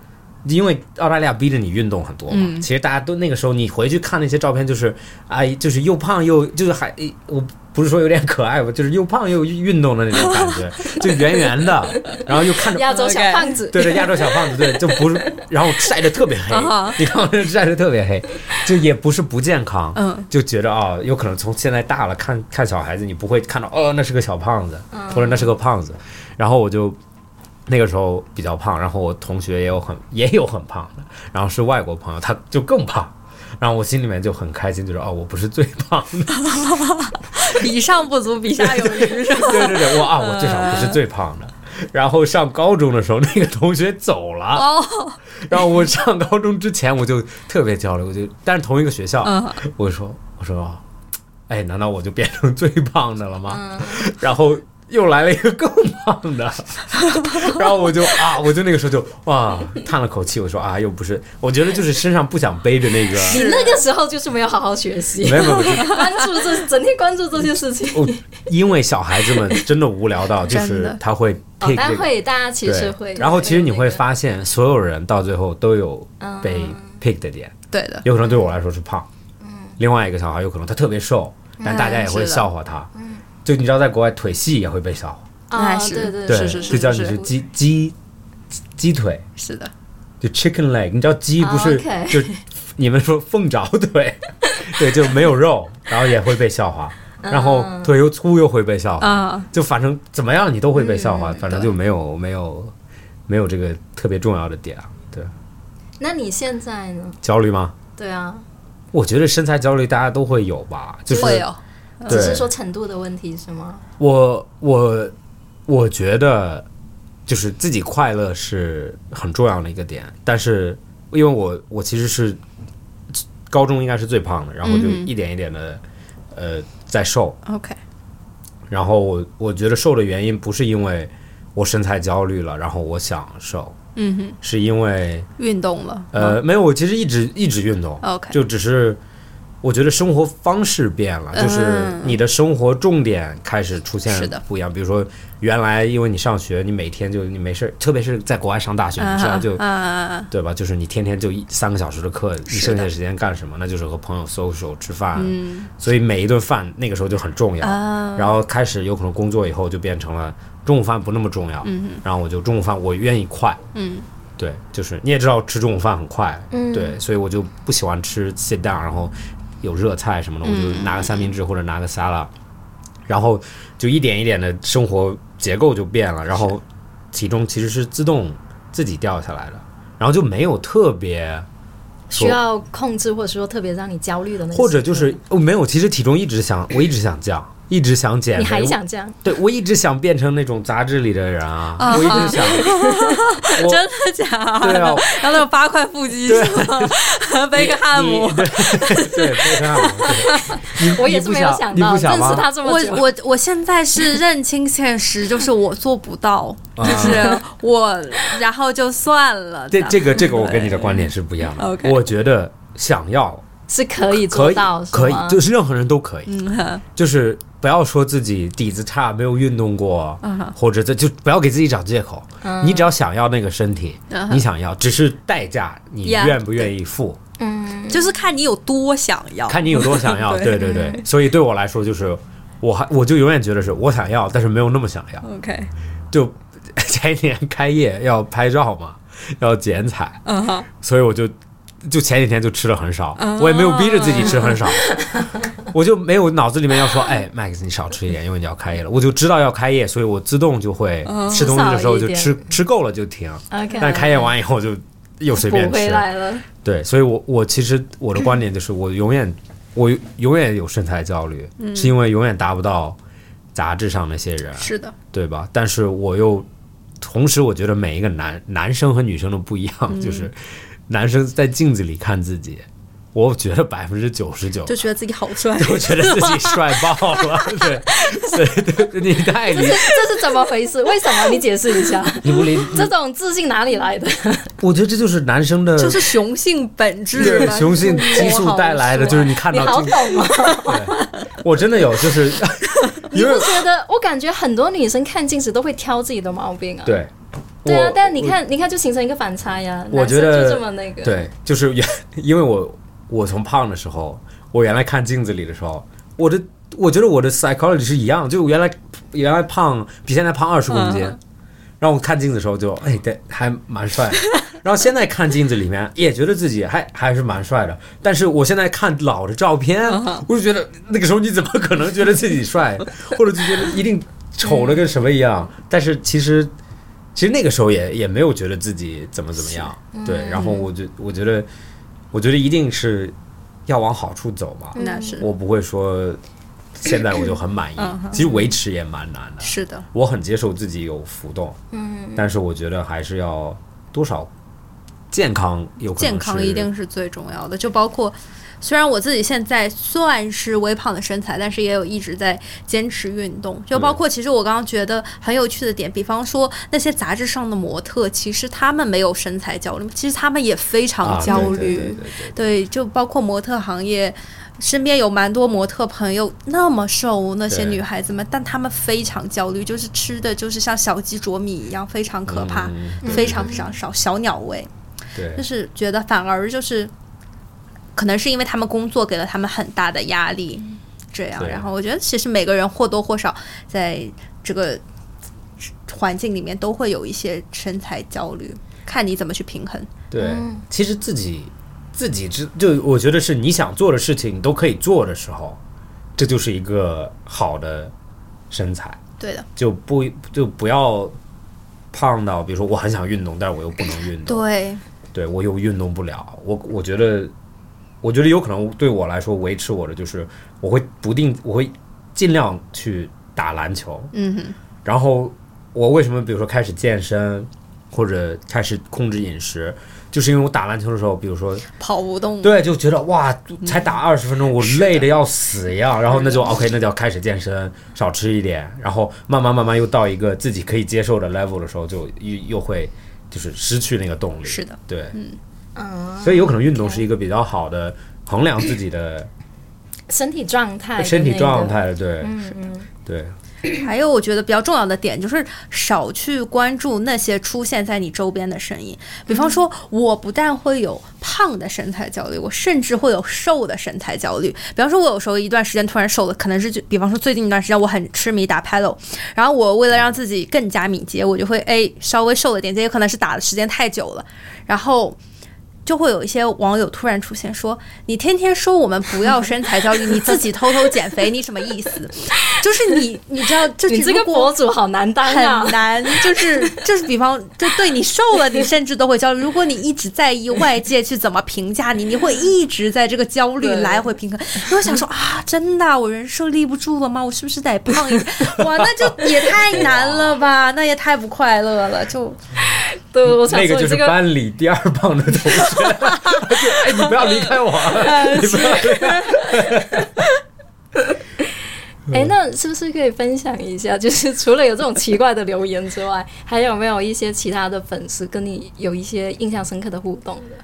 [0.45, 2.61] 因为澳大利亚逼着你运动很多嘛，嗯。
[2.61, 4.93] 其实大家都那个时候你回去看那些照片，就是
[5.27, 6.93] 啊，就是又胖又就是还
[7.27, 11.87] 我不是说有点可爱吧，就是又胖又运动的那种感觉， 就圆圆的，
[12.27, 16.55] 然后又看着亚洲小胖子，对对，亚洲小胖子，对，就不是， 然后晒得特别黑
[16.97, 18.21] 你看我这晒得特别黑，
[18.65, 24.77] 就也不是不健康，嗯，就觉得啊、有可能从现在大了看看小孩子，你不会看到哦，那是个小胖子，
[25.15, 25.93] 或者那是个胖子，
[26.35, 26.93] 然后我就
[27.67, 33.11] 那个时候比较胖，然后我同学也有很也有很胖的，然后是外国朋友，他就更胖。
[33.59, 36.33] 然后我心里面就很开心，就是哦，我不是最胖的，
[37.61, 39.47] 比上不足，比下有余，是吧？
[39.51, 41.47] 对对对，我啊，我至少不是最胖的。
[41.91, 45.11] 然后上高中的时候，那个同学走了，哦，
[45.49, 49.45] 然后我上高中之前我就特别焦虑，我就但是同一个学校，嗯
[49.75, 50.73] 我就说我说，
[51.49, 53.57] 哎，难道我就变成最胖的了吗？
[53.59, 53.79] 嗯
[54.19, 54.55] 然后
[54.91, 55.67] 又来了一个更
[56.05, 56.53] 胖的，
[57.57, 67.89] 然后我就啊，我就那个时候就哇叹了口气，我说啊，又不是，我觉得就是身上不想背着那个，你那个时候就是没有好好学习，没有没有，关注这整天关注这些事情。
[67.95, 68.07] 我
[68.47, 71.75] 因为小孩子们真的无聊到， 就是他会哦，pick 这个。
[71.77, 76.05] 但会大家其实会，，然后其实你会发现，所有人到最后都有
[76.41, 79.01] 被嗯 pick 的点，对的，有可能对我来说是胖，
[79.77, 82.85] 另外一个小孩有可能他特别瘦，但大家也会笑话他。
[83.43, 85.95] 就你知道，在国外腿细也会被笑话，啊，是。
[85.95, 87.17] 对对对，是是是就叫你是。
[87.19, 87.93] 鸡鸡
[88.75, 89.69] 鸡腿，是的，
[90.19, 91.77] 就 chicken leg，你知道鸡不是
[92.07, 92.21] 就
[92.77, 94.17] 你们说凤爪腿，
[94.79, 96.89] 对，就没有肉，然后也会被笑话，
[97.21, 102.73] 然后腿又粗又会被笑话，啊，就反正怎么样你都会被笑话，嗯反正就没有没有
[103.27, 105.23] 没有这个特别重要的点啊，对，
[105.99, 107.03] 那你现在呢？
[107.21, 107.73] 焦虑吗？
[107.95, 108.33] 对啊，
[108.91, 111.53] 我觉得身材焦虑大家都会有吧，就是会有，对
[112.09, 113.79] 只是说程度的问题是吗？
[113.97, 115.09] 我我
[115.65, 116.63] 我觉得
[117.25, 120.77] 就是自己快乐是很重要的一个点，但是
[121.11, 122.35] 因为我我其实是
[123.49, 125.79] 高中应该是最胖的，然后就一点一点的、
[126.35, 127.75] 呃在瘦，OK，
[128.69, 131.09] 然后我我觉得瘦的原因不是因为
[131.53, 138.29] 我身材焦虑了，然后我想瘦，嗯哼，是因为运动了，呃没有，我其实一直一直运动，OK。
[138.31, 138.97] 就只是。
[139.61, 144.11] 我觉得生活方式变了，就是嗯你的生活重点开始出现
[144.47, 144.71] 不一样。
[144.71, 145.05] 比如说，
[145.39, 150.51] 原来因为你上学，你每天就你没事儿，特别是在国外上大学，你知道就啊，对吧？
[150.51, 153.55] 就是你天天就一三个小时的课，你剩下的时间干什么？
[153.59, 155.65] 那就是和朋友 social 吃饭，嗯。
[155.77, 157.67] 所以每一顿饭那个时候就很重要。
[157.67, 160.33] 啊，然后开始有可能工作以后就变成了
[160.65, 163.97] 中午饭不那么重要，嗯然后我就中午饭我愿意快，嗯。
[164.37, 166.73] 对，就是你也知道吃中午饭很快，嗯。
[166.73, 169.07] 对，所以我就不喜欢吃 sit down，然后
[169.61, 172.27] 有热菜什么的，我就拿个三明治或者拿个沙拉，
[173.07, 173.39] 然后
[173.77, 176.61] 就一点一点的生活结构就变了，然后
[177.11, 178.31] 体重其实是自动
[178.71, 179.53] 自己掉下来的，
[179.97, 181.41] 然后就没有特别。
[182.09, 187.41] 需要控制或者说特别让你焦虑的那个，或者就是哦，没有，其实体重一直想，我一直想降，
[187.71, 189.09] 一直想减肥，你还想这样？
[189.23, 192.43] 对我一直想变成那种杂志里的人啊，啊我一直想，
[193.63, 194.73] 我真的假的？
[194.73, 196.51] 对啊，然后那种八块腹肌对是
[197.33, 197.47] 吗？
[197.49, 198.45] 贝克 汉姆，对
[199.15, 202.35] 对贝克汉姆，我也是没有想到，你不想认识？
[202.35, 207.97] 他这么久，我我我现在是认清现实，就是我做不到，啊就是我，
[208.37, 209.69] 然后就算了。
[209.69, 211.77] 这样这个这个我跟你的观点是不一样的。
[211.89, 220.51] 我觉得想要是可以做到，是可以，就是任何人都可以，嗯哼就是不要说自己底子差，没有运动过，嗯。
[220.53, 222.21] 或者这就不要给自己找借口。
[222.43, 222.65] 嗯。
[222.67, 224.27] 你只要想要那个身体，嗯。
[224.29, 229.47] 你想要，只是代价你愿不愿意付，嗯，就是看你有多想要。
[229.47, 230.35] 看你有多想要。
[230.43, 230.91] 对对对。
[230.91, 232.17] 对，所以对我来说就是。
[232.59, 235.35] 我还我就永远觉得是我想要，但是没有那么想要。
[235.35, 235.67] OK，
[236.11, 236.31] 就
[236.85, 238.95] 前一年开业要拍照嘛，
[239.39, 241.27] 要剪彩，嗯哼，所以我就
[241.89, 244.67] 就前几天就吃的很少，哦我也没有逼着自己吃很少，
[245.73, 254.75] 我就没有脑子里面要说，哎，Max 你少吃一点，因为你要开业了，我就知道要开业，所以我自动就会吃东西的时候就吃吃吃够了就停，但是开业完以后就
[255.19, 255.89] 又随便吃，
[256.63, 259.33] 对，所以我我其实我的观点就是我永远
[259.73, 261.75] 我永远有身材焦虑，嗯。
[261.75, 262.95] 是因为永远达不到
[263.53, 265.47] 杂志上那些人，是的，对吧？
[265.51, 266.45] 但是我又
[266.99, 269.99] 同时，我觉得每一个男男生和女生都不一样，嗯。
[269.99, 270.31] 就是
[270.91, 272.57] 男生在镜子里看自己，
[273.13, 275.57] 我觉得百分之九十九就觉得自己好帅。
[275.63, 277.81] 就觉得自己帅爆了， 对，
[278.73, 279.73] 对对你太理这
[280.13, 280.83] 是怎么回事？
[280.83, 281.29] 为什么？
[281.29, 284.07] 你解释一下，你不理，这种自信哪里来的？
[284.59, 290.27] 我觉得这就是男生的，就是雄性本质对，雄性激素带来的，就是你看你好到镜，懂吗？
[290.65, 290.97] 对，
[291.45, 292.29] 我真的有，就是
[293.11, 293.85] 你不觉得？
[293.87, 296.83] 我感觉很多女生看镜子都会挑自己的毛病啊。
[296.85, 297.05] 对。
[297.63, 299.85] 对啊我，但你看，你看就形成一个反差呀。
[299.91, 301.03] 我觉得就这么那个。
[301.03, 302.75] 对，就是原因为我
[303.07, 304.19] 我从胖的时候，
[304.51, 306.41] 我原来看镜子里的时候，我的
[306.75, 308.71] 我觉得我的 psychology 是一样，就原来
[309.11, 311.19] 原来胖比现在胖二十公斤，嗯
[311.77, 314.17] 然后我看镜子的时候就哎对还蛮帅的，
[314.63, 322.77] 然后现在看镜子里面也觉得自己还还是蛮帅的，但是我现在看老的照片，嗯我就觉得那个时候你怎么可能觉得自己帅，
[323.17, 326.47] 或者就觉得一定丑的跟什么一样，但是其实。
[327.13, 331.43] 其实那个时候也也没有觉得自己怎么怎么样，对，然后我觉我觉得，
[332.09, 333.13] 我觉得一定是
[333.65, 335.19] 要往好处走嘛，那是。
[335.21, 336.15] 我不会说
[336.73, 337.77] 现在我就很满意。
[338.13, 343.53] 其实维持也蛮难的，是的，我很接受自己有浮动，嗯，但是我觉得还是要
[343.91, 344.25] 多少
[345.11, 348.11] 健康有健康一定是最重要的，就包括
[348.61, 353.61] 虽然我自己现在算是微胖的身材，但是也有一直在坚持运动。
[353.65, 361.95] 就包括其实我刚刚觉得很有趣的点，比方说那些杂志上的模特，其实他们没有身材焦虑，其实他们也非常啊焦虑。
[362.33, 364.13] 对就包括模特行业，
[364.59, 372.69] 身边有蛮多模特朋友那么瘦，那些女孩子们，但她们非常焦虑，就是吃的就是像小鸡啄米一样，非常可怕，
[373.03, 374.65] 嗯非常非常少小鸟胃，
[375.15, 375.35] 对。
[375.37, 376.89] 就，是觉得反而就是，
[377.95, 380.61] 可能是因为他们工作给了他们很大的压力，
[381.11, 383.35] 这样，然后我觉得其实每个人或多或少
[383.67, 384.05] 在
[384.43, 384.79] 这个
[385.91, 388.55] 环境里面都会有一些身材焦虑，
[388.85, 389.79] 看你怎么去平衡。
[390.09, 390.55] 对，嗯。
[390.69, 391.43] 其实自己
[391.91, 395.57] 自己知，就我觉得是你想做的事情你都可以做的时候，
[396.15, 397.91] 这就是一个好的
[398.49, 401.09] 身材，对的，就不就不要
[401.91, 404.77] 胖到，比如说我很想运动，但是我又不能运动，对，
[405.13, 407.27] 对我又运动不了，我我觉得，
[408.01, 410.27] 我觉得有可能对我来说维持我的就是
[410.59, 411.69] 我会不定，我会
[412.13, 414.43] 尽量去打篮球，嗯哼。
[414.83, 415.31] 然后
[415.73, 417.45] 我为什么比如说开始健身
[417.91, 419.73] 或者开始控制饮食，
[420.09, 422.41] 就是因为我打篮球的时候，比如说跑不动。
[422.41, 423.31] 对，就觉得哇，
[423.65, 426.01] 才打二十分钟，我累的要死一样。
[426.01, 432.89] 然后那就 OK，那就要开始健身，少吃一点，然后慢慢慢慢又到一个自己可以接受的 level 的时候，就又又会
[433.31, 434.45] 就是失去那个动力。
[434.45, 435.05] 是的，对，
[435.73, 437.95] 嗯，所以有可能运动是一个比较好的
[438.27, 439.27] 衡量自己的
[440.09, 442.25] 身体状态身体状态的，对
[443.03, 443.25] 对
[443.85, 448.97] 还有我觉得比较重要的点就是少去关注那些出现在你周边的声音。
[449.27, 454.49] 比方说，我不但会有胖的身材焦虑，我甚至会有瘦的身材焦虑。
[454.75, 458.97] 比方说，我有时候一段时间突然瘦了，可能是就比方说最近一段时间我很痴迷打 paddle，
[459.35, 464.25] 然后我为了让自己更加敏捷，我就会哎稍微瘦了点，这也可能是打的时间太久了，
[464.65, 465.15] 然后。
[465.85, 471.89] 就会有一些网友突然出现说：“你天天说我们不要身材焦虑，你自己偷偷减肥，你什么意思？
[472.61, 475.71] 就是你，你知道，就是你这个博主好难当啊很！
[475.71, 479.41] 难，就是就是，比方就对你瘦了，你甚至都会焦虑。
[479.41, 484.39] 如果你一直在意外界去怎么评价你，你会一直在这个焦虑来回平衡。
[484.69, 487.23] 你会想说啊，真的啊，我人设立不住了吗？
[487.23, 488.25] 我是不是得胖一点？
[488.59, 492.05] 哇，那就也太难了吧，那也太不快乐了。
[492.05, 492.31] 就
[493.13, 495.85] 对，我想那个就是班里第二棒的同学，就
[496.85, 497.71] 哎，你不要离开我，
[498.41, 500.07] 你不要离开。
[502.13, 503.97] 哎，那是不是可以分享一下？
[503.97, 510.55] 就是除了有这种奇怪的留言之外，还有没有一些其他的粉丝跟你有一些印象深刻的互动的？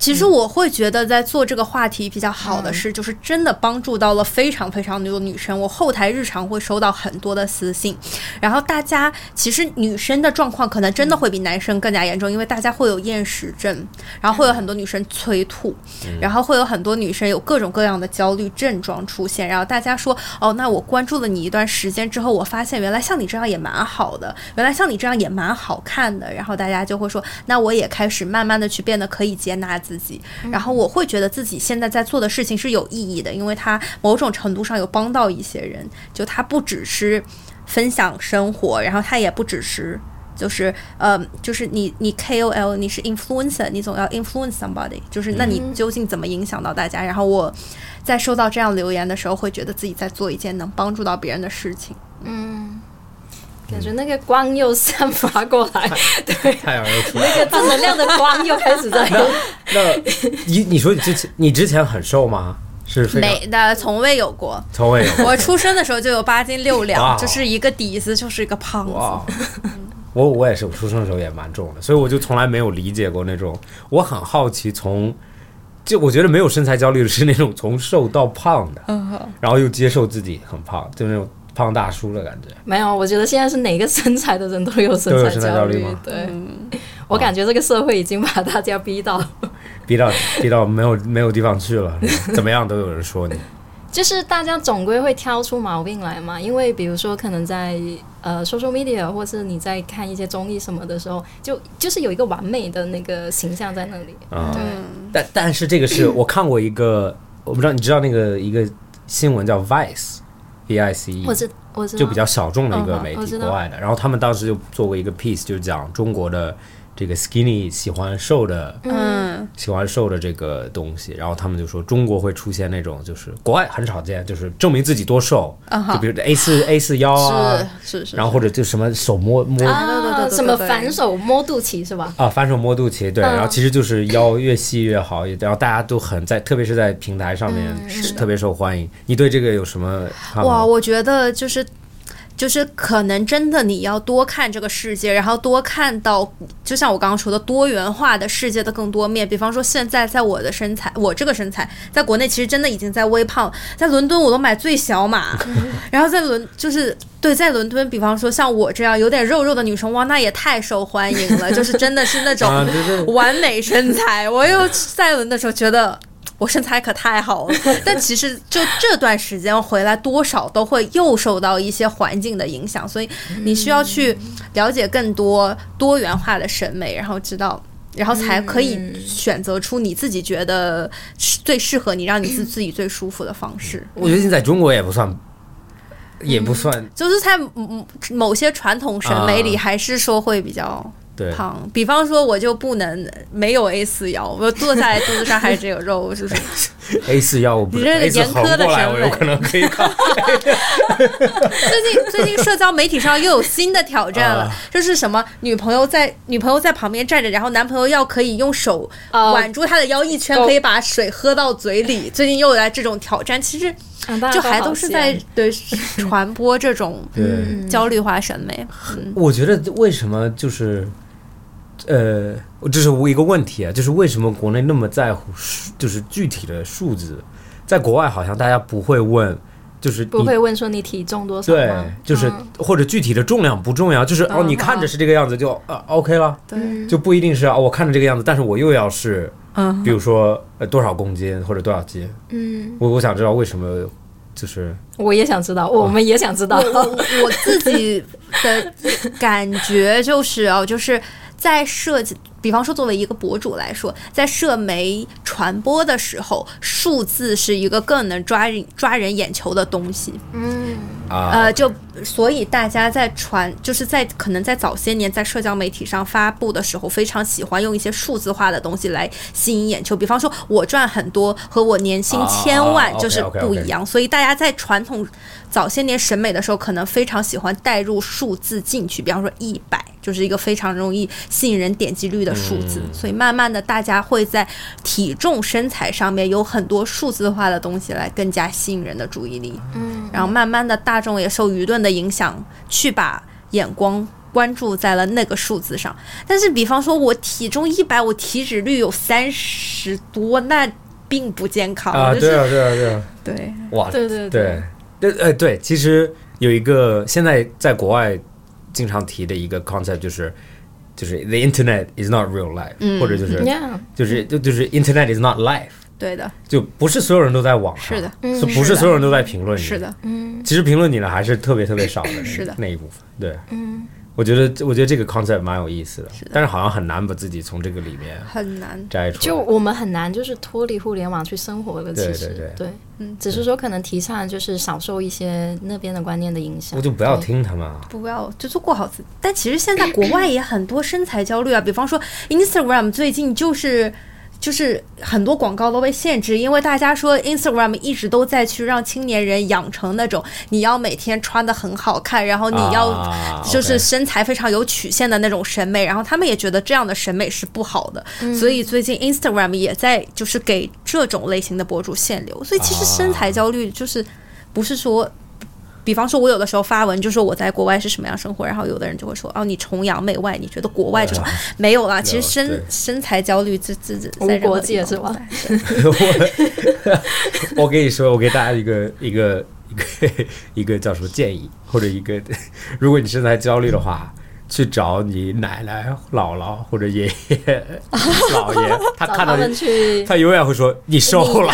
[0.00, 5.60] 其实我会觉得，在做这个话题比较好的是，就是真的帮助到了非常非常多的女生。
[5.60, 7.94] 我后台日常会收到很多的私信，
[8.40, 13.86] 然后大家其实女生的状况可能真的会比男生更加严重，因为大家会有厌食症，
[14.22, 15.76] 然后会有很多女生催吐，
[16.18, 19.46] 然后会有很多女生有各种各样的焦虑症状出现。
[19.46, 26.32] 然后大家说，哦，那我关注了你一段时间之后，我发现原来像你这样也蛮好的，原来像你这样也蛮好看的。
[26.32, 30.20] 然后大家就会说，那我也开始慢慢的去变得可以接纳自己。
[30.52, 35.84] 然后我会觉得自己现在在做的事情是有意义的，因为它某种程度上有帮到一些人。
[36.14, 37.20] 就它不只是
[37.66, 39.98] 分享生活，然后它也不只是。
[40.36, 47.02] 就是呃，就是你你 KOL 你是 influencer，你总要 influence somebody，就是那你究竟怎么影响到大家？
[47.02, 47.52] 然后我
[48.02, 51.94] 在收到这样留言的时候，会觉得自己在做一件能帮助到别人的事情。
[52.22, 52.80] 嗯，
[53.70, 55.90] 感觉那个光又散发过来，
[56.26, 57.30] 对，太阳又出来了。
[57.36, 59.08] 那个正能量的光又开始在。
[59.72, 59.94] 那
[60.46, 62.56] 你你说你之前你之前很瘦吗？
[62.92, 64.60] 是没的，从未有过。
[64.72, 68.92] 从未有过我出生的时候就有八斤六两，哦就是一个底子，就是一个胖子。
[68.92, 69.24] 哇，
[70.12, 73.56] 我我也是，我出生的时候也蛮重的，所以我就从来没有理解过那种。
[73.90, 75.14] 我很好奇从，
[75.84, 78.82] 就我觉得没有身材焦虑的是那种从瘦到胖的，
[79.40, 82.48] 然后又接受自己很胖，就那种胖大叔的感觉。
[82.64, 86.26] 没有，我觉得现在是哪个身材的人都有身材焦虑吗对，
[87.06, 89.22] 我感觉这个社会已经把大家逼到，
[89.86, 91.98] 逼到逼到没有没有地方去了，
[92.34, 93.34] 怎么样都有人说你。
[93.92, 96.40] 就是大家总归会挑出毛病来嘛。
[96.40, 97.76] 因为比如说，可能在
[98.22, 104.14] 呃 social media 或是你在看一些综艺什么的时候，就就是有一个完美的那个形象在那里。
[104.30, 104.62] 啊、对，
[105.12, 108.64] 但但是这个是我看过一个，我不知道你知道那个一个
[109.08, 109.58] 新闻叫
[110.70, 113.78] Vice，V I C E，我知我知道，就比较小众的一个媒体，国外的。
[113.80, 116.56] 然后他们当时就做过一个 piece，就是讲中国的
[117.00, 121.14] 这个 skinny 喜欢瘦的，嗯，喜欢瘦的这个东西。
[121.14, 132.12] 然后他们就说中国会出现那种，就是国外很少见，就是证明自己多瘦，啊就比如 A 四 A 四腰啊，是是是，然后或者就什么手摸摸啊对对呃，什么对对对反手摸肚脐是吧？
[132.18, 138.86] 啊，反手摸肚脐，对，嗯然后其实就是腰越细越好，然后大家都很在，特别是在平台上面嗯是特别受欢迎。
[139.06, 140.44] 你对这个有什么看法？
[140.44, 141.64] 哇，我觉得就是。
[142.40, 146.26] 就是可能真的你要多看这个世界，然后多看到，
[146.64, 149.28] 就像我刚刚说的多元化的世界的更多面。
[149.28, 155.36] 比方说，现在在我的身材，我这个身材，在国内其实真的已经在微胖，在伦敦我都买最小码，
[155.92, 162.48] 然后在伦就是对，在伦敦，比方说像我这样有点肉肉的女生，哇，那也太受欢迎了，就是真的是那种
[163.12, 164.30] 完美身材。
[164.30, 164.66] 我又
[164.96, 166.00] 在伦的时候觉得。
[166.38, 167.54] 我身材可太好了，
[167.84, 173.08] 但其实就这段时间回来，多少都会又受到一些环境的影响，所以
[173.42, 174.16] 你需要去
[174.54, 177.62] 了解更多多元化的审美，然后知道，
[177.94, 180.90] 然后才可以选择出你自己觉得
[181.44, 183.86] 最适合你，让你自自己最舒服的方式。
[183.94, 185.14] 我觉得你在中国也不算，
[186.22, 191.09] 也不算就是在某某些传统审美里，啊还是说会比较对。
[191.32, 191.68] 胖。
[191.72, 196.40] 比方说，我就不能没有 A 四腰，我坐下来肚子上还是只有肉， 是不是
[197.06, 199.88] ？A 四腰我不你这个严苛的审美我有可能可以考。
[200.98, 212.10] 最近最近社交媒体上又有新的挑战了啊，就是什么女朋友在女朋友在旁边站着，然后男朋友要可以用手哦挽住她的腰一圈，可以把水喝到嘴里。
[212.14, 213.74] 最近又有来这种挑战，其实
[214.32, 215.50] 就还都是在对
[215.96, 218.66] 传播这种对，焦虑化审美。
[219.14, 220.86] 我觉得为什么就是，
[221.86, 222.34] 呃，
[222.70, 227.18] 这是一个问题啊，就是为什么国内那么在乎数，就是具体的数字，
[227.66, 229.36] 在国外好像大家不会问，
[229.80, 231.72] 就是不会问说你体重多少对？，
[232.04, 239.82] 就是、嗯或者具体的重量不重要，就是哦，嗯你看着是这个样子就呃 OK 了，对，就不一定是啊、我看着这个样子，但是我又要是，嗯。
[239.82, 243.88] 比如说呃多少公斤或者多少斤，嗯，我我想知道为什么
[244.34, 246.60] 就是我也想知道，我们也想知道。
[246.60, 248.04] 我我我自己
[248.42, 248.72] 的
[249.18, 251.00] 感觉就是哦，就是
[251.40, 260.12] 在设计，比方说作为一个博主来说，在社媒传播的时候，数字是一个更能抓人抓人眼球的东西。
[260.34, 260.76] 嗯，
[261.08, 261.72] 啊呃，就
[262.04, 269.96] 所以大家在传，就是在可能在早些年在社交媒体上发布的时候，非常喜欢用一些数字化的东西来吸引眼球。
[269.96, 273.84] 比方说，我赚很多和我年薪千万啊就是不一样。
[273.86, 275.08] 所以大家在传统
[275.50, 282.80] 早些年审美的时候，可能非常喜欢带入数字进去，比方说一百就是一个非常容易吸引人点击率的数字。
[282.80, 284.46] 嗯所以慢慢的，大家会在
[284.82, 289.60] 体重、身材上面有很多数字化的东西来更加吸引人的注意力。
[289.74, 294.06] 嗯，然后慢慢的，大众也受舆论的影响，去把眼光。
[294.32, 295.92] 关注在了那个数字上，
[296.24, 300.70] 但是比方说，我体重一百，我体脂率有三十多，那
[301.08, 301.92] 并不健康。
[301.92, 304.62] 啊，就是对啊，对啊，对啊，对哇，对对对，
[305.00, 308.16] 对，呃，对，其实有一个现在在国外
[308.72, 310.32] 经常提的一个 concept 就是，
[310.96, 319.62] 就是 the internet is not real life，、或者就是，Yeah，就是就就是 internet is not life，对的，就不是所有人都在网上，是的，是不是所有人都在评论你？
[319.62, 319.94] 是，的，
[320.44, 322.54] 其实评论你的还是特别特别少的，是的。
[322.58, 323.86] 那一部分，对，嗯。
[324.20, 328.78] 我觉得，我觉得这个 concept 蛮有意思的，但是好像很难把自己从这个里面很难。
[328.90, 329.22] 摘出来。
[329.22, 331.94] 就我们很难就是脱离互联网去生活了。
[331.94, 332.68] 其实对对
[332.98, 336.76] 嗯，只是说可能提倡就是少受一些那边的观念的影响。
[336.76, 339.08] 我就不要听他们啊，不要，就是过好自己。
[339.22, 341.98] 但其实现在国外也很多身材焦虑啊，比方说
[342.28, 343.90] Instagram 最近就是。
[344.40, 364.04] 就是很多广告都被限制，因为大家说 Instagram 一直都在去让青年人养成那种你要每天穿的很好看，然后你要啊就是身材非常有曲线的那种审美，然后他们也觉得这样的审美是不好的，所以最近 Instagram 也在就是给这种类型的博主限流，所以其实身材焦虑就是
[364.52, 365.10] 不是说。
[365.82, 371.24] 比方说，我有的时候发文就说我在国外是什么样生活，然后有的人就会说哦，你崇洋媚外，你觉得国外这种
[371.56, 372.00] 没有啦。
[372.02, 375.14] 其实身身材焦虑这这这在无国界是吧
[377.56, 380.24] 我我跟你说，我给大家一个一个一个
[380.54, 382.20] 一个叫什么建议，或者一个，
[382.78, 384.12] 如果你身材焦虑的话，
[384.50, 387.36] 去找你奶奶、姥姥或者爷爷、
[388.32, 391.52] 姥爷，他看到你他永远会说你瘦了，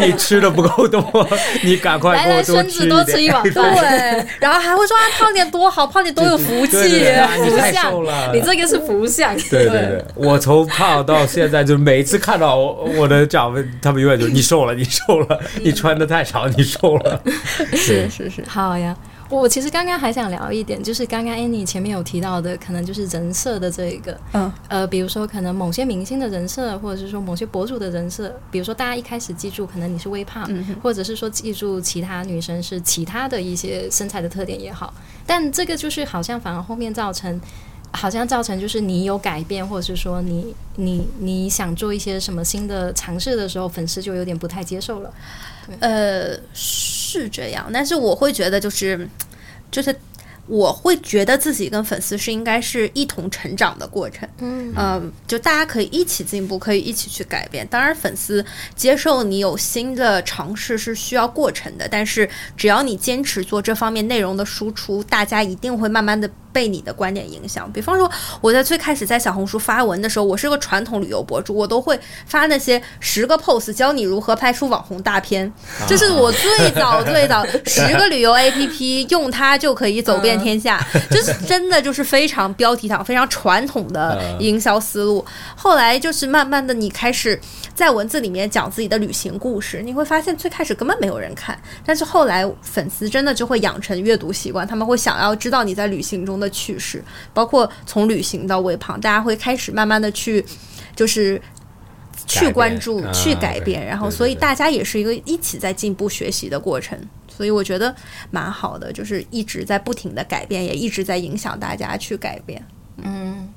[0.00, 1.26] 你你吃的不够多，
[1.62, 3.30] 你赶快给我多吃一。
[3.30, 3.74] 碗饭。
[3.74, 6.76] 对，然后还会说啊，胖点多好，胖点多有福气。
[6.88, 9.34] 你太福相瘦了，你这个是福相。
[9.50, 17.20] 对对对，我从胖到现在，就每一次看到我我的长辈，他们永远就你瘦了，你瘦了，你穿的太少，你瘦了。
[17.72, 18.94] 是是是，好呀，
[19.40, 34.92] 我其实刚刚还想聊一点，就是刚刚 Annie 前面有提到的，可能就是人设的这一个，嗯呃，比如说可能某些明星的人设，或者是说某些博主的人设，比如说大家一开始记住可能你是微胖，嗯或者是说记住其他女生是其他的一些身材的特点也好，
[35.26, 37.40] 但这个就是好像反而后面造成。
[37.96, 45.14] 好像造成就是你有改变，或者是说你你你想做一些什么新的尝试的时候，粉丝就有点不太接受了。
[45.80, 49.08] 呃，是这样，但是我会觉得就是
[49.70, 49.94] 就是。
[50.46, 57.66] 我会觉得自己跟粉丝是应该是一同成长的过程，嗯就大家可以一起进步，可以一起去改变。
[57.68, 58.44] 当然，粉丝
[58.76, 67.70] 接受你有新的尝试是需要过程的，但是只要你坚持做这方面内容的输出，大家一定会慢慢的被你的观点影响。
[67.72, 75.50] 比方说，我在最开始在小红书发文的时候，我是个传统旅游博主，我都会发那些十个 pose 教你如何拍出网红大片，
[75.88, 85.24] 这是我最早最早十个旅游 APP 用它就可以走遍天下， 就是真的就是非常标题党、非常传统的营销思路。
[85.56, 87.38] 后来就是慢慢的，你开始
[87.74, 100.44] 在文字里面讲自己的旅行故事，你会发现最开始根本没有人看，但是后来粉丝真的就会养成阅读习惯，他们会想要知道你在旅行中的趣事，包括从旅行到微胖，大家会开始慢慢的去
[100.94, 101.40] 就是。
[102.26, 106.98] 去关注、改去改变，然后所以大家也是一个一起在进步学习的过程，
[107.36, 107.94] 所以我觉得
[108.30, 112.64] 蛮好的，就是一直在不停的改变，也一直在影响大家去改变。
[113.02, 113.48] 嗯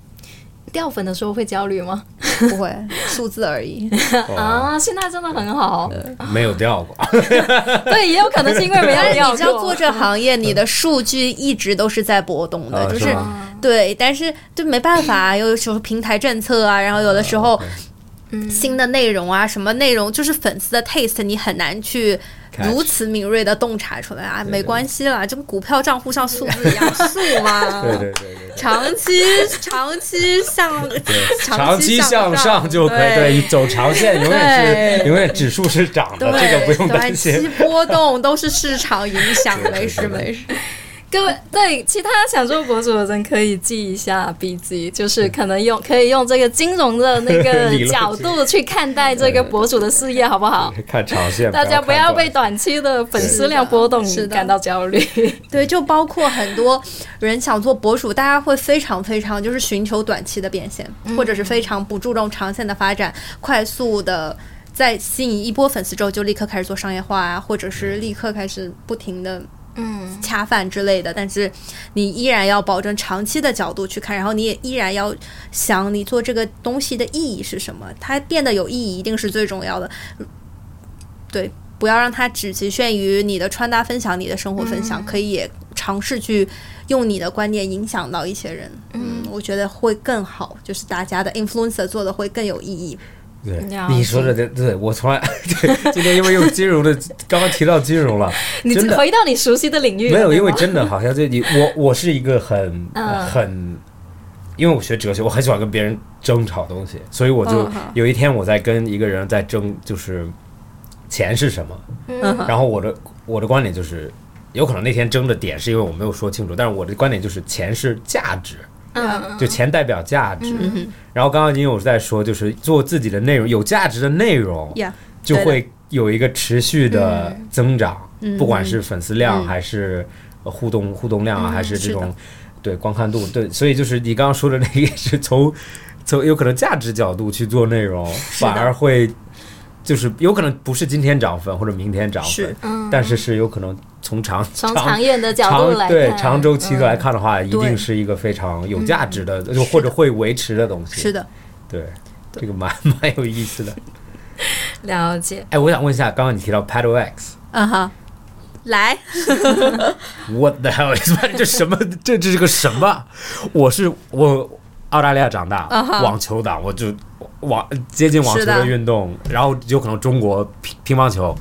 [0.73, 2.03] 掉粉的时候会焦虑吗？
[2.39, 2.75] 不会，
[3.07, 3.89] 数字而已。
[4.35, 5.89] 啊，现在真的很好，
[6.33, 6.95] 没有掉过，
[7.85, 9.73] 对，也有可能是因为没有但是掉你知道做。
[9.73, 13.15] 这行业，你的数据一直都是在波动的，啊就是
[13.61, 17.59] 对，但是就没办法啊，有时候平台政策啊，然后有的时候
[18.49, 22.19] 新的内容啊，什么内容就是粉丝的 taste，你很难去
[22.57, 28.37] 如此敏锐的洞察出来啊，没关系啦，这跟股票账户上数字一样，数嘛， 对对对。
[28.55, 29.21] 长期
[29.61, 30.89] 长期向
[31.43, 37.51] 长期向向上就可以，对，走长线永远是永远指数是涨的，对，这个不用担短期心。
[37.51, 40.39] 波动都是市场影响， 没事没事。
[41.11, 50.73] 各位对其他想做博主的人可以记一下笔记，就是可能用可以用这个金融的那个 角度去看待这个博主的事业，好不好？
[50.87, 52.47] 看长线，大家不要被短。
[52.47, 55.05] 短期的粉丝量波动感到焦虑。
[55.51, 56.81] 对，就包括很多
[57.19, 64.37] 人想做博主，大家会非常非常就是寻求短期的变现，或者是非常不注重长线的发展，快速的
[64.71, 69.41] 在吸引一波粉丝之后就立刻开始做商业化啊，或者是立刻开始不停的。
[69.79, 71.51] 嗯，恰饭之类的，但是
[71.93, 75.15] 你依然要保证长期的角度去看，然后你也依然要
[75.51, 79.89] 想你做这个东西的意义是什么，它变得有意义一定是最重要的。
[81.31, 86.47] 对，不要让它只局限于你的穿搭分享、你的生活分享，可以也尝试去
[86.87, 88.71] 用你的观念影响到一些人。
[88.93, 92.97] 嗯，我觉得会更好，就是大家的 influencer 做的会更有意义。
[93.47, 95.17] 对，你说的对，对我从来
[95.61, 96.93] 对今天因为用金融的，
[97.27, 98.29] 刚刚提到金融了，
[98.63, 103.25] 你真的回到你熟悉的领域没有，因为真的好像就你我我是一个很嗯。
[103.25, 103.77] 很，
[104.57, 110.27] 因为我学哲学，我很喜欢跟别人争吵东西，所以我就嗯有一天我在跟一个人在争，就是
[111.07, 112.37] 钱是什么，嗯。
[112.47, 112.93] 然后我的
[113.25, 114.11] 我的观点就是，
[114.53, 118.57] 有可能那天争的点是因为我没有说清楚，但是我的观点就是钱是价值，
[118.97, 120.55] 嗯，就钱代表价值。
[120.59, 124.71] 嗯然后刚刚您有在说，就是做自己的内容，有价值的内容，
[125.23, 129.47] 就会有一个持续的增长，嗯不管是粉丝量嗯。
[129.47, 130.07] 还是
[130.43, 132.15] 呃互动互动量啊，还是这种的。
[132.61, 135.53] 对观看度，对，所以就是你刚刚说的那个也是从
[136.03, 139.09] 从有可能价值角度去做内容，反而会
[139.83, 142.55] 就是有可能不是今天涨粉或者明天涨粉是，
[142.91, 143.77] 但是是有可能
[144.07, 151.01] 从长从长长远的角度长来看对长周期来看的话，一定是一个非常有价值的，就或者会维持的东西。
[151.01, 151.27] 是的，
[151.67, 151.85] 对，
[152.31, 153.75] 这个蛮 蛮有意思的。
[154.83, 155.45] 了解。
[155.49, 157.35] 哎，我想问一下，刚刚你提到 Paddle X。
[157.51, 157.91] 嗯哈，
[158.63, 158.97] 来，
[160.31, 161.35] What the hell is that？
[161.35, 161.77] 这什么？
[162.01, 163.03] 这这是个什么？
[163.51, 164.49] 我是我
[164.91, 165.67] 澳大利亚长大
[166.01, 166.93] 网球党，我就
[167.41, 171.37] 网接近网球的的运动，然后有可能中国乒乒乓球。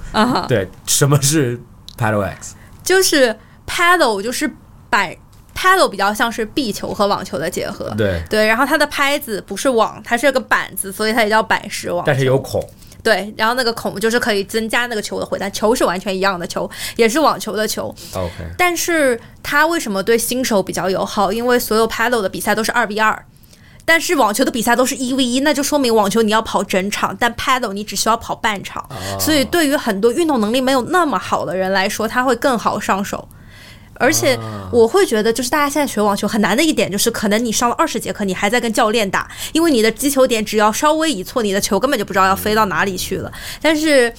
[0.48, 1.60] 对，什么是
[1.96, 2.54] Paddle X？
[2.82, 3.36] 就是
[3.66, 4.50] paddle 就是
[4.88, 5.16] 摆
[5.54, 7.92] paddle 比较像是壁球和网球的结合。
[7.96, 12.04] 对，对，然后它的拍子不是网，它是个板子，所以它也叫板式网。
[12.06, 12.62] 但是有孔。
[13.02, 17.94] 对，然后那个孔就是可以增加那个球的回弹，球是完全一样的球，也是网球的球。
[18.14, 21.32] OK，但是它为什么对新手比较友好？
[21.32, 23.24] 因为所有 paddle 的比赛都是二比二。
[23.86, 28.86] 但是网球的比赛都是一 v 一，那就说明网球你要跑整场，但 paddle 你只需要跑半场，
[29.18, 33.26] 所以对于很多运动能力没有那么好的人来说，他会更好上手。
[33.98, 34.38] 而且
[34.70, 43.32] 我会觉得，就是大家现在学网球很难的一点，就是可能你上了二十节课，你还在跟教练打，因为你的击球点只要稍微一错，你的球根本就不知道要飞到哪里去了。
[43.62, 44.12] 但是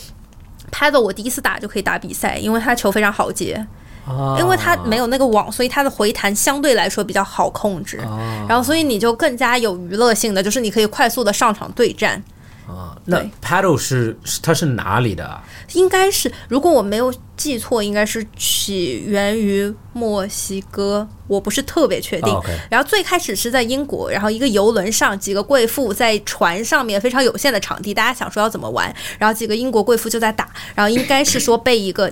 [0.71, 3.67] paddle 我第一次打就可以打比赛，因为它球非常好接。
[4.07, 7.97] 啊因为它没有那个网，所以它的回弹相对来说比较好控制。
[7.97, 12.23] 啊然后，所以你就更加有娱乐性的，就是你可以快速的上场对战。
[12.67, 15.41] 啊，那 paddle 是是它是哪里的啊？
[15.71, 22.41] 应该是，如果我没有记错，应该是起源于墨西哥，我不是特别确定。
[22.69, 32.11] 然后最开始是在英国，然后一个游轮上，几个贵妇在船上面非常有限的场地，大家想说要怎么玩，然后几个英国贵妇就在打，然后应该是说被一个。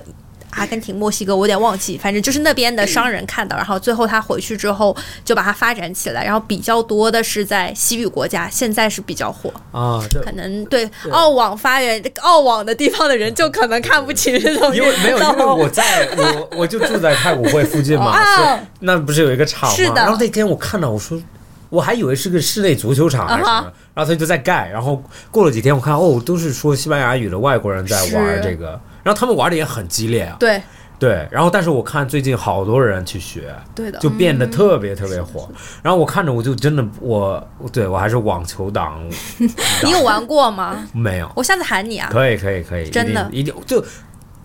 [0.56, 9.52] 阿根廷、墨西哥，我有点忘记，反正就是那边的商人看到，然后最后他回去之后就把它发展起来，然后比较多的是在西域国家，现在是比较火。
[9.72, 18.18] 啊，可能对澳网发源、澳网的地方的人就可能看不起这种因为没有，因为我在我我就住在太古汇附近嘛，
[18.80, 19.76] 那不是有一个场嘛？
[19.76, 21.20] 是的然后那天我看到，我说
[21.68, 24.68] 我还以为是个室内足球场还是什么然后他就在盖。
[24.72, 30.36] 然后过了几天，我看哦，都是说西班牙语的外国人在玩这个，然后他们玩的也很激烈啊。
[30.40, 30.60] 对。
[30.98, 35.46] 对，然后但是我看最近好多人去学，对的，就变得特别特别火。
[35.82, 39.06] 然后我看着我就真的我对我还是网球党，
[39.84, 40.88] 你有玩过吗？
[40.94, 41.30] 没有。
[41.36, 42.08] 我下次喊你啊。
[42.10, 43.28] 可以可以可以，真的。
[43.30, 43.84] 一定一定就，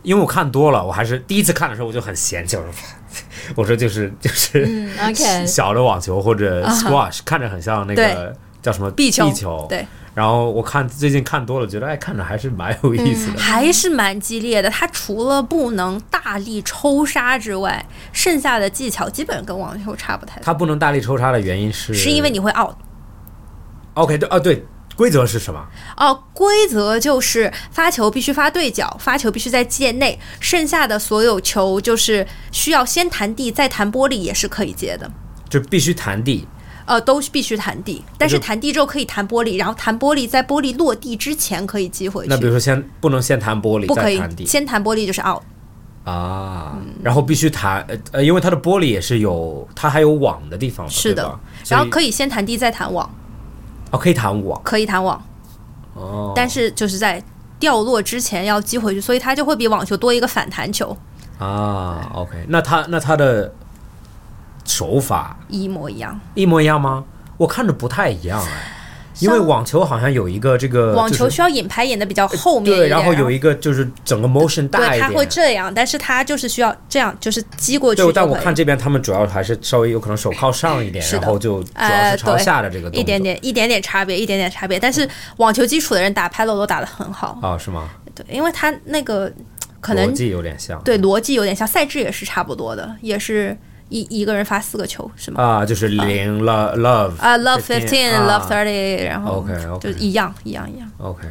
[0.03, 2.71] 因为我看多了，我还是第一次看的时候我就很嫌弃，我说
[3.55, 4.65] 我说就是就是、
[4.99, 9.31] 嗯小的网球或者 squash，、看着很像那个叫什么壁球。
[9.31, 13.39] 球，对，然后我看最近看多了，觉得哎看着还是蛮有意思的。
[13.39, 14.69] 还是蛮激烈的。
[14.69, 20.43] 它除了不能大力抽杀之外，剩下的技巧基本跟网球差不太多。
[20.43, 22.75] 它不能大力抽杀的原因是是因为你会 out
[23.93, 25.65] OK 对啊对，规则是什么？
[25.95, 35.09] 哦，规则就是发球必须发对角，发球必须在界内，剩下的所有球就是需要先弹地再弹玻璃也是可以接的。
[35.49, 36.47] 就必须弹地
[36.85, 45.41] 呃，都必须弹地，但是弹地之后可以弹玻璃，然后弹玻璃在玻璃落地之前可以击回去，那比如说先不能先弹玻璃不可以弹先弹玻璃就是 out。
[46.03, 53.07] 啊，然后必须弹呃呃，因为它的玻璃也是有它还有网的地方嘛，是的，然后可以先弹地再弹网，
[53.91, 55.23] 哦可以弹网可以弹网，
[55.93, 57.23] 哦，但是就是在
[57.59, 60.97] 掉落之前要击回去，所以它就会比网球多一个反弹球，
[61.37, 63.53] 啊，OK，那它那它的
[64.71, 66.19] 手法一模一样。
[66.33, 67.03] 一模一样吗？
[67.37, 68.71] 我看着不太一样哎，
[69.19, 75.25] 因为网球好像有一个这个网球需要引拍引的比较后面一对，然后有一个就是整个 motion 大对，一它会。
[75.25, 84.79] 这样，但是他就是需要这样，就是击过去对，但我看这边他们主要还是稍微有可能手靠上一点，然后就主要呃是朝下的这个动作一点点一点点差别，一点点差别。
[84.79, 85.07] 但是
[85.37, 87.89] 网球基础的人打 paddle 都打得很好，啊，是吗？
[88.13, 89.31] 对，因为他那个
[89.79, 93.57] 可能逻辑有点像对逻辑有点像，赛制也是差不多的，也是
[93.91, 95.43] 一一个人发四个球是吗？
[95.43, 100.89] 啊，就是零 love love 啊，love fifteen, 啊 love thirty，然后 OK，OK 就一样一样一样。
[100.97, 101.27] OK，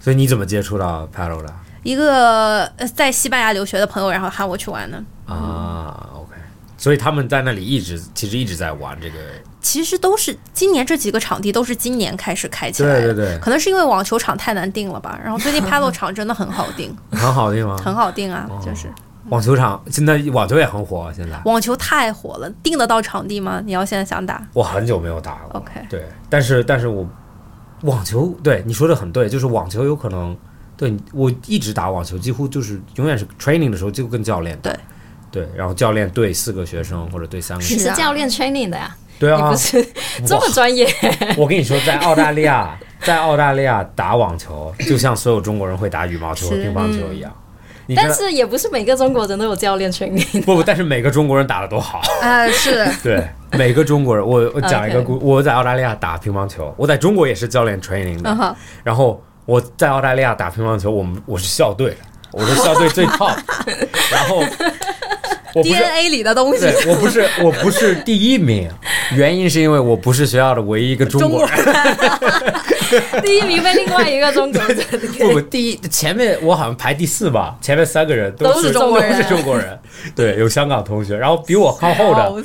[0.00, 5.02] 所以你怎么接触到 paddle 的一个呃在西班牙留学的朋友，然后喊我去玩的。
[5.24, 6.34] 啊？OK，
[6.76, 9.16] 所以他们在那里一直其实一直在玩这个
[9.60, 15.18] 其实都是今年这几个场地都是今年开始开起来的，对对对可能是因为网球场太难订了吧。
[15.22, 17.76] 然后最近 paddle 场真的很好订， 很好定吗。
[17.84, 18.88] 很好订啊，哦就是
[19.30, 23.62] 网球场现在网球也很火，啊现在网球太火了，订得到场地吗？
[23.64, 25.50] 你要现在想打，我很久没有打了。
[25.52, 27.08] OK 对，但是但是我
[27.82, 30.36] 网球对你说的很对，就是网球有可能
[30.76, 34.80] 对我一直打网球，几乎就是永远是 training 的时候就跟教练打对
[35.30, 39.86] 对，然后教练对四个学生或者对三个你学生，你是教练 training 的呀，对啊你不，是
[40.26, 40.86] 这么专业。
[41.38, 47.32] 我跟你说，在澳大利亚，在澳大利亚打网球，就像所有中国人会打羽毛球和乒乓球一样。
[47.96, 50.42] 但是也不是每个中国人都有教练 training。
[50.42, 52.00] 不不，但是每个中国人打的都好。
[52.22, 61.96] 啊，是 对，每个中国人，我我讲一个故我在澳大利亚打乒乓球，我在中国也是教练 training 的然后我在澳大利亚打乒乓球，我们我是校队，
[62.32, 63.36] 我是校队最 top，
[64.12, 64.44] 然后
[65.54, 65.74] 我不是。
[65.74, 66.66] DNA 里的东西。
[66.86, 68.70] 我不是我不是第一名，
[69.14, 71.50] 原因是因为我不是学校的唯一一个中国人。
[73.24, 74.76] 第一名被另外一个中国人
[75.18, 79.10] 不不，第一前面我好像排第四吧，前面三个人都是是中国人。
[79.10, 79.78] 都是中国人，
[80.14, 82.44] 对，有香港同学，然后比我靠后的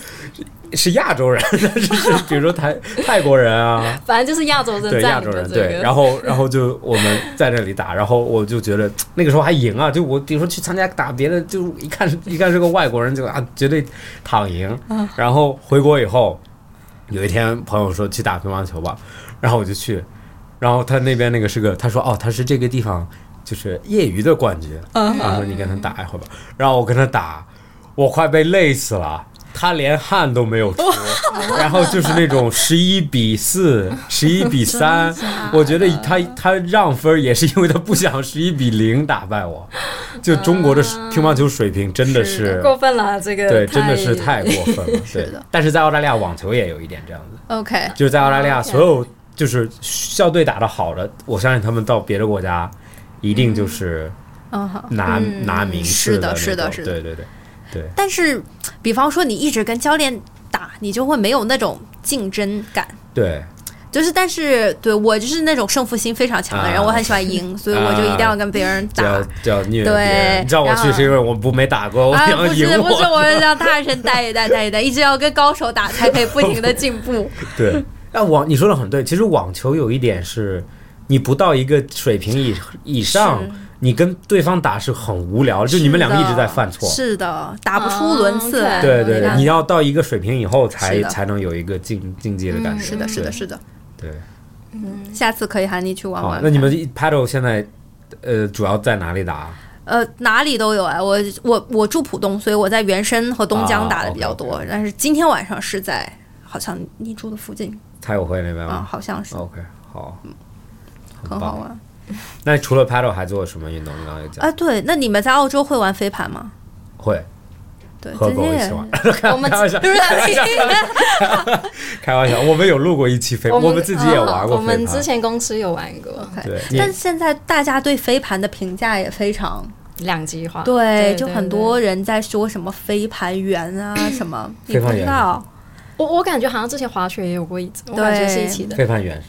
[0.73, 2.75] 是亚洲人， 但是是比如说泰
[3.05, 13.85] 泰国人啊，反正就是亚洲人对亚洲人，对，然后然后就我们在那里打，然后我就觉得 那个时候还赢啊，就我比如说去参加打别的，就一看一看是个外国人，就啊绝对
[14.23, 14.77] 躺赢，
[15.15, 16.37] 然后回国以后，
[17.09, 18.97] 有一天朋友说去打乒乓球吧，
[19.39, 20.03] 然后我就去，
[20.59, 23.07] 然后他那边那个是个，他说哦他是这个地方
[23.43, 26.27] 就是业余的冠军，然后你跟他打一会儿吧，
[26.57, 27.45] 然后我跟他打，
[27.95, 29.25] 我快被累死了。
[29.57, 30.83] 他连汗都没有出，
[31.57, 35.15] 然后就是那种十一比四、十一比三，
[35.53, 39.65] 我觉得他他让分也是因为他不想十一比零打败我。
[40.21, 44.99] 就中国的乒乓球水平真的是过分了，这个对，真的是太过分了。
[45.13, 45.23] 对。
[45.31, 52.69] 的，但是在澳大利亚网球也有一点这样子，OK，就是在澳大利亚所有就是校队打得好的，我相信他们到别的国家
[53.21, 54.11] 一定就是
[54.51, 54.69] 嗯。
[54.89, 57.25] 拿嗯拿名次是的是的是的对对对
[57.73, 57.83] 对。
[57.95, 58.41] 但是，
[58.81, 60.17] 比方说你一直跟教练
[60.49, 62.87] 打，你就会没有那种竞争感。
[63.13, 63.43] 对，
[63.91, 69.03] 就是，但是对我就是那种胜负心非常强的人，啊我很喜欢赢，所以我就一定要跟别人打。
[69.03, 70.43] 就要就要虐对人。
[70.43, 73.15] 你知道我去是因为我不没打过，我啊，想不赢是不是，我。
[73.15, 77.29] 我是要大声带一带带一带，一直要跟高手打，才可以不停的进步。
[77.57, 77.83] 对，
[78.15, 80.63] 那网你说的很对，其实网球有一点是，
[81.07, 82.55] 你不到一个水平以
[82.85, 83.43] 以上，
[83.81, 86.87] 你跟对方打是很无聊，就你们两个一直在犯错。
[86.87, 92.83] 是的，打不出轮次对对对，你要到一个水平以后才才能有一个竞竞技的感觉。
[92.85, 93.59] 是的，是的，是的。
[93.97, 94.09] 对。
[94.71, 96.39] 嗯下次可以喊你去玩玩，。
[96.41, 97.65] 那你们 paddle 现在
[98.21, 99.49] 呃主要在哪里打？
[99.85, 104.61] 呃哪里都有哎，我我我住浦东，所以我在原生和东江打的比较多。
[104.69, 106.11] 但是今天晚上是在
[106.43, 109.59] 好像你住的附近太友会那边啊，吗好像是？OK，
[109.91, 110.15] 好，
[111.27, 111.55] 很好。
[111.55, 111.79] 玩
[112.43, 113.91] 那除了 paddle 还做什么运动？
[113.99, 114.51] 你刚刚有讲啊。
[114.55, 116.51] 对，那你们在澳洲会玩飞盘吗？
[116.97, 117.19] 会
[117.99, 118.87] 对，和今天也狗一起玩。
[119.33, 119.79] 我们开玩笑，
[122.03, 124.85] 开玩笑，我们有录过一期飞，我们自己也玩过我们。
[124.85, 135.43] 之前公司有玩过对，但现在大家对飞盘的评价也非常两极化，对，就很多人在说什么飞盘员啊什么，你不知道，
[135.97, 138.75] 我我感觉好像之前滑雪也有过一次，我感觉是一起的。
[138.75, 139.21] 飞盘员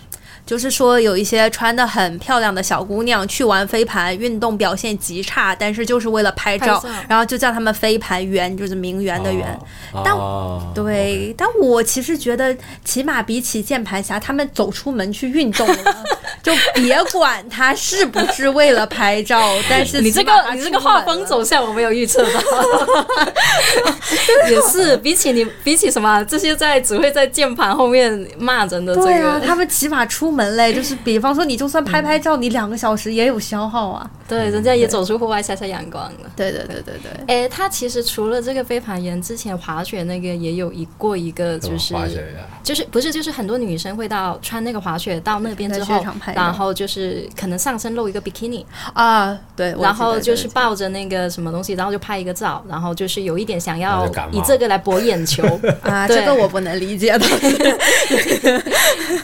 [0.46, 6.94] 就是说有一些穿的很漂亮的小姑娘去玩飞盘，运动表现极差，但是就是为了拍照，拍照。
[7.08, 9.46] 然后就叫他们飞盘员，就是名媛的媛。
[9.92, 16.04] 哦但哦对，但我其实觉得，起码比起键盘侠，他们走出门去运动了，
[16.42, 22.40] 就别管他是不是为了拍照，但是你这个你这个画风走向我没有预测到，
[24.48, 34.08] 也是比起你比起什么这些在只会在键盘后面骂人的这对啊，个，他们起码出门嘞，就是比方说，你就算拍拍照，你两个小时也有消耗啊。
[34.28, 36.30] 对，人家也走出户外晒晒阳光了。
[36.36, 55.44] 对对对对对，哎，他其实除了这个飞盘员，之前滑雪那个也有一过一个，就是滑雪员就是不是就是很多女生会到穿那个滑雪到那边之后然后就是可能上身露一个 bikini，啊，对，然后就是抱着那个什么东西，然后就拍一个照，然后就是有一点想要以这个来博眼球。
[55.82, 57.26] 啊，这个我不能理解的。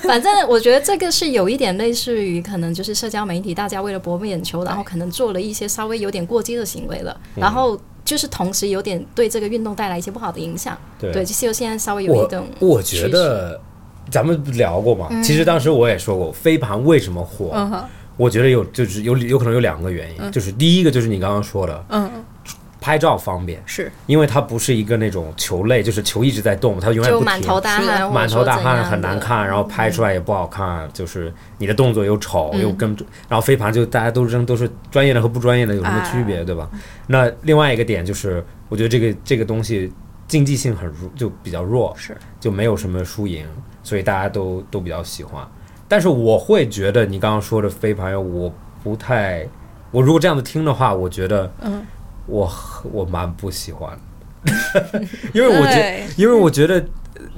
[0.02, 10.76] 反正我觉得这个是有一点类似于可能就是社交媒体，大家为了博眼球，然后可能做了一些稍微有点过激的行为了，然后就是同时有点对这个运动带来一些不好的影响。
[10.98, 11.12] 对。
[11.12, 13.60] 对，就是现在稍微有一我种我觉得
[14.10, 17.50] 咱们聊过嘛，其实当时我也说过，飞盘为什么火？
[17.54, 17.84] 嗯，
[18.16, 22.10] 我觉得有就是有有可能有两个原因，就是第一个就是你刚刚说的，嗯，
[22.82, 23.90] 拍照方便，是。
[24.06, 28.84] 因为它不是一个那种球类，就是球一直在动，它永远不停，满头大汗，满头大汗。
[28.84, 32.60] 很难看，然后拍出来也不好看，就是你的动作又丑嗯。
[32.60, 32.90] 又跟，
[33.28, 36.68] 然后飞盘就大家都扔都是专业的和不专业的有什么区别，对吧？
[37.06, 39.92] 那另外一个点就是，我觉得这个这个东西
[40.26, 42.16] 竞技性很弱，就比较弱，是。
[42.40, 43.46] 就没有什么输赢，
[43.84, 45.46] 所以大家都都比较喜欢。
[45.86, 48.52] 但是我会觉得你刚刚说的飞盘，我
[48.82, 49.46] 不太，
[49.90, 51.84] 我如果这样子听的话，我觉得，嗯，
[52.26, 52.50] 我
[52.92, 53.98] 我蛮不喜欢，
[55.32, 56.74] 因为我觉得因为我觉得，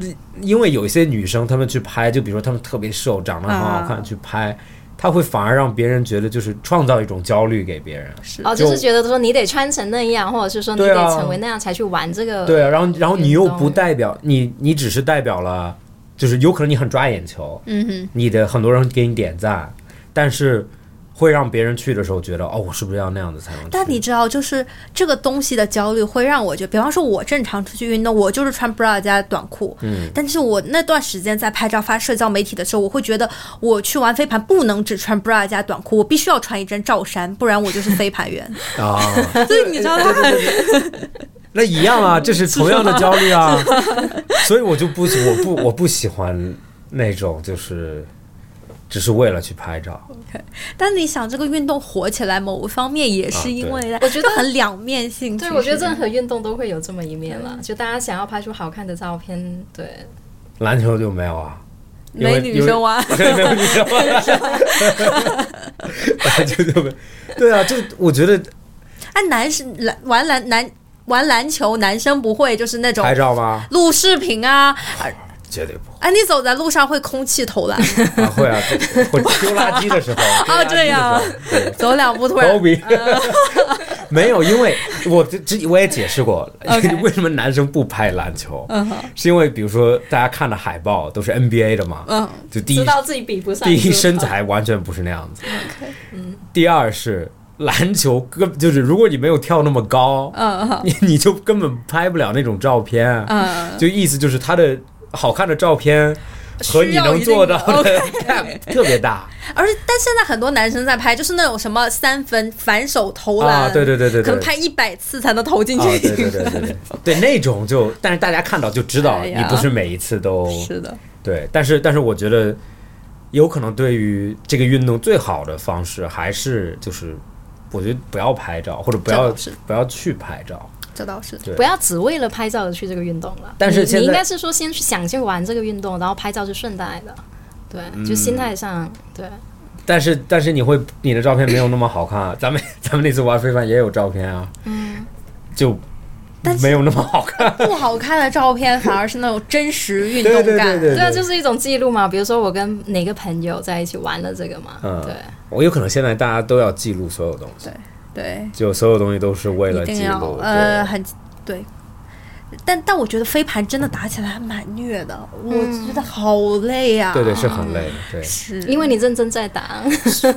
[0.01, 0.07] 呃
[0.41, 4.57] 因为有一些女生她们去拍，就比如说她们特别瘦，长得很好看，啊去拍，
[4.97, 8.11] 她会反而让别人觉得就是创造一种焦虑给别人。
[8.23, 12.45] 是哦，就是觉得说你得穿成那样，或者是说你得成为那样才去玩这个。
[12.47, 15.77] 对啊，然后然后你又不代表你，你只是代表了，
[16.17, 19.73] 就是有可能你很抓眼球，嗯哼，你的很多人给你点赞，
[20.13, 20.67] 但是
[21.17, 23.71] 会让别人去的时候觉得，哦，我是不是要那样子才能？
[23.71, 38.45] 但你知道，就是这个东西的焦虑会让我觉得，比方说，我正常出去运动，我就是穿 bra 加短裤，嗯，但是我那段时间在拍照发社交媒体的时候，我会觉得我去玩飞盘不能只穿 bra 加短裤，我必须要穿一件罩衫，不然我就是飞盘员。
[38.77, 39.01] 啊，
[39.47, 40.35] 所以你知道他很
[41.53, 43.57] 那一样啊，这是同样的焦虑啊，
[44.49, 46.55] 所以我就不我不我不喜欢
[46.91, 48.05] 那种就是
[48.95, 50.41] 只是为了去拍照，OK，
[50.77, 55.37] 但你想，这个运动火起来，某一方面也是因为我觉得很两面性。
[55.37, 60.07] 对，我觉得任何运动都会有这么一面了，就大家想要拍出好看的照片，对，
[60.59, 61.61] 篮球就没有啊。
[62.13, 63.05] 没女生玩。
[63.17, 63.85] 对， 没有女生
[64.39, 64.61] 玩，
[66.25, 66.95] 篮球就没，
[67.37, 68.41] 对啊，就我觉得
[69.13, 70.71] 哎，男生篮玩篮男
[71.07, 73.67] 玩篮球，男生不会就是那种拍照吗？
[73.73, 75.11] 录视频啊，啊
[75.51, 77.79] 绝对不会啊，你走在路上会空气投篮，
[78.17, 78.61] 啊，会啊，
[79.11, 81.71] 我丢垃圾的时候， 丢垃圾的时候这样对。
[81.79, 82.61] 走两步突然。
[84.11, 84.77] 没有，因为
[85.09, 88.97] 我这这我也解释过 OK 为什么男生不拍篮球，嗯哼。
[89.15, 92.29] 是因为比如说大家看的海报都是 NBA 的嘛，嗯。
[92.51, 95.43] 就第一知道自己比不上，第一身材完全不是那样子，
[96.13, 96.35] 嗯。
[96.53, 104.77] 第二是篮球根就是如果你没有跳那么高，嗯你就根本拍不了那种照片，嗯，就意思就是他的
[105.15, 106.15] 好看的照片
[106.73, 107.99] 和你能做到的
[108.73, 109.29] 特别大。
[109.55, 115.99] 而且但现在很多男生在拍，就是那种什么三分反手投篮，啊，对对对对对，可能拍一百次才能投进啊，去。
[115.99, 122.57] 对对对对对，对 那种就，但是大家看到就知道你不是每一次都是的，对，但是但是我觉得
[123.33, 127.17] 有可能对于这个运动最好的方式还是就是，
[127.71, 129.35] 我觉得不要拍照或者不要
[129.67, 131.37] 不要去拍照，这倒是。
[131.57, 133.55] 不要只为了拍照而去这个运动了。
[133.59, 137.15] 但是你应该是说先去想去玩这个运动，然后拍照是顺带的。
[137.69, 138.05] 对，嗯。
[138.05, 139.27] 就心态上，对，
[139.85, 145.05] 但是但是你会你的照片没有那么好看啊， 咱们咱们那次玩飞盘也有照片啊，嗯，
[145.55, 145.77] 就
[146.63, 150.81] 没有那么好看， 不好看的照片反而是那种真实运动感。
[150.81, 152.07] 对啊，就是一种记录嘛。
[152.07, 155.03] 比如说我跟哪个朋友在一起玩了这个嘛，嗯。
[155.05, 155.15] 对，
[155.51, 157.75] 我有可能现在大家都要记录所有东西，对，
[158.53, 161.05] 就所有东西都是为了记录，对呃很
[161.45, 161.65] 对。
[162.65, 168.23] 但但我觉得飞盘真的打起来还蛮虐的，我觉得好累呀、对对是很累的，对。
[168.23, 169.83] 是因为你认真在打，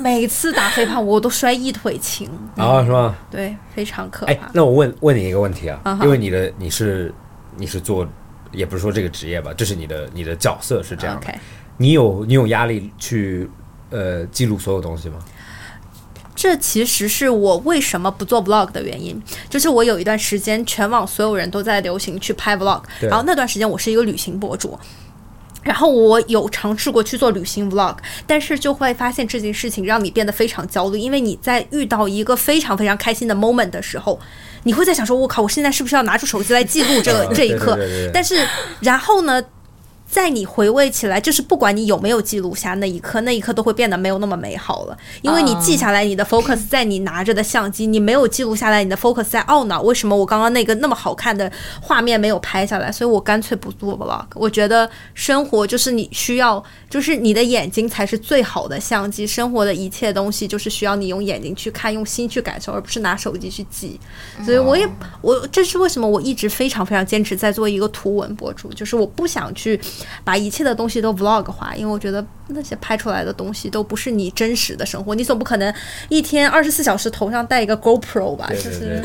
[0.02, 3.16] 每次打飞盘我都摔一腿青，啊，是吗？
[3.30, 4.50] 对，非常可哎怕，。
[4.52, 7.14] 那我问问你一个问题啊因为你的你是
[7.56, 8.08] 你是做，
[8.52, 11.22] 也不是说这个职业吧，这是你的你的角色是这样
[11.78, 13.48] 你有你有压力去
[13.92, 15.18] 呃记录所有东西吗？
[16.38, 19.20] 这其实是我为什么不做 vlog 的原因，
[19.50, 24.78] 就是我有一段时间全网所有人都在流行去拍 vlog，然后那段时间我是一个旅行博主。
[25.64, 34.18] 然后我有尝试过去做旅行 vlog，但是就会发现这件事情让你变得非常焦虑，因为你在遇到一个非常非常开心的 moment 的时候，
[34.64, 38.48] 你会在想说：“我靠，我现在是不是要拿出手机来记录这个啊这一刻？”对对对对但是
[38.80, 39.44] 然后呢，
[40.10, 51.52] 在你回味起来，就是不管你有没有记录下那一刻，那一刻都会变得没有那么美好了，因为你记下来，你的 focus 在你拿着的相机，你没有记录下来，你的 focus 在懊恼为什么我刚刚那个那么好看的
[51.82, 54.26] 画面没有拍下来，所以我干脆不做 vlog。
[54.34, 64.00] 我觉得生活就是你需要，就是你的眼睛才是最好的相机，生活的一切东西就是需要你用眼睛去看，用心去感受，而不是拿手机去记。
[64.46, 64.88] 所以我也
[65.22, 69.80] 我这是为什么我一直非常非常坚持在做一个图文博主，就是我不想去
[70.24, 75.74] 把一切的东西都 vlog 化，因为我觉得那些拍出来的东西都不是你真实的生活，你总不可能
[76.10, 79.02] 一天二十四小时头上戴一个 GoPro 吧，对对就是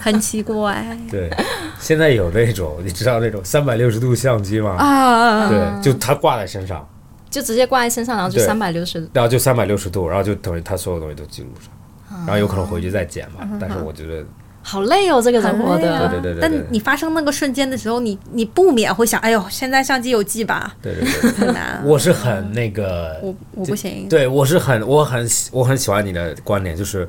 [0.00, 1.30] 很奇怪 对，
[1.78, 4.70] 现在有那种你知道那种三百六十度相机吗？
[4.72, 5.48] 啊。
[5.48, 6.86] 对，就它挂在身上，
[7.28, 13.40] 就直接挂在身上，然后就对三百六十然后就三百六十度，然后就等于它所有东西都记录上，啊然后有可能回去再剪嘛。
[13.42, 14.24] 嗯但是我觉得，
[14.62, 16.08] 好累哦，这个人活的。
[16.08, 21.82] 对对对对但你发生那个瞬间的时候，你你不免会想，哎呦，现在相机有记吧，对对对，很难。
[21.84, 27.08] 我是很那个，我我不行，对我是很我很喜我很喜欢你的观点，就是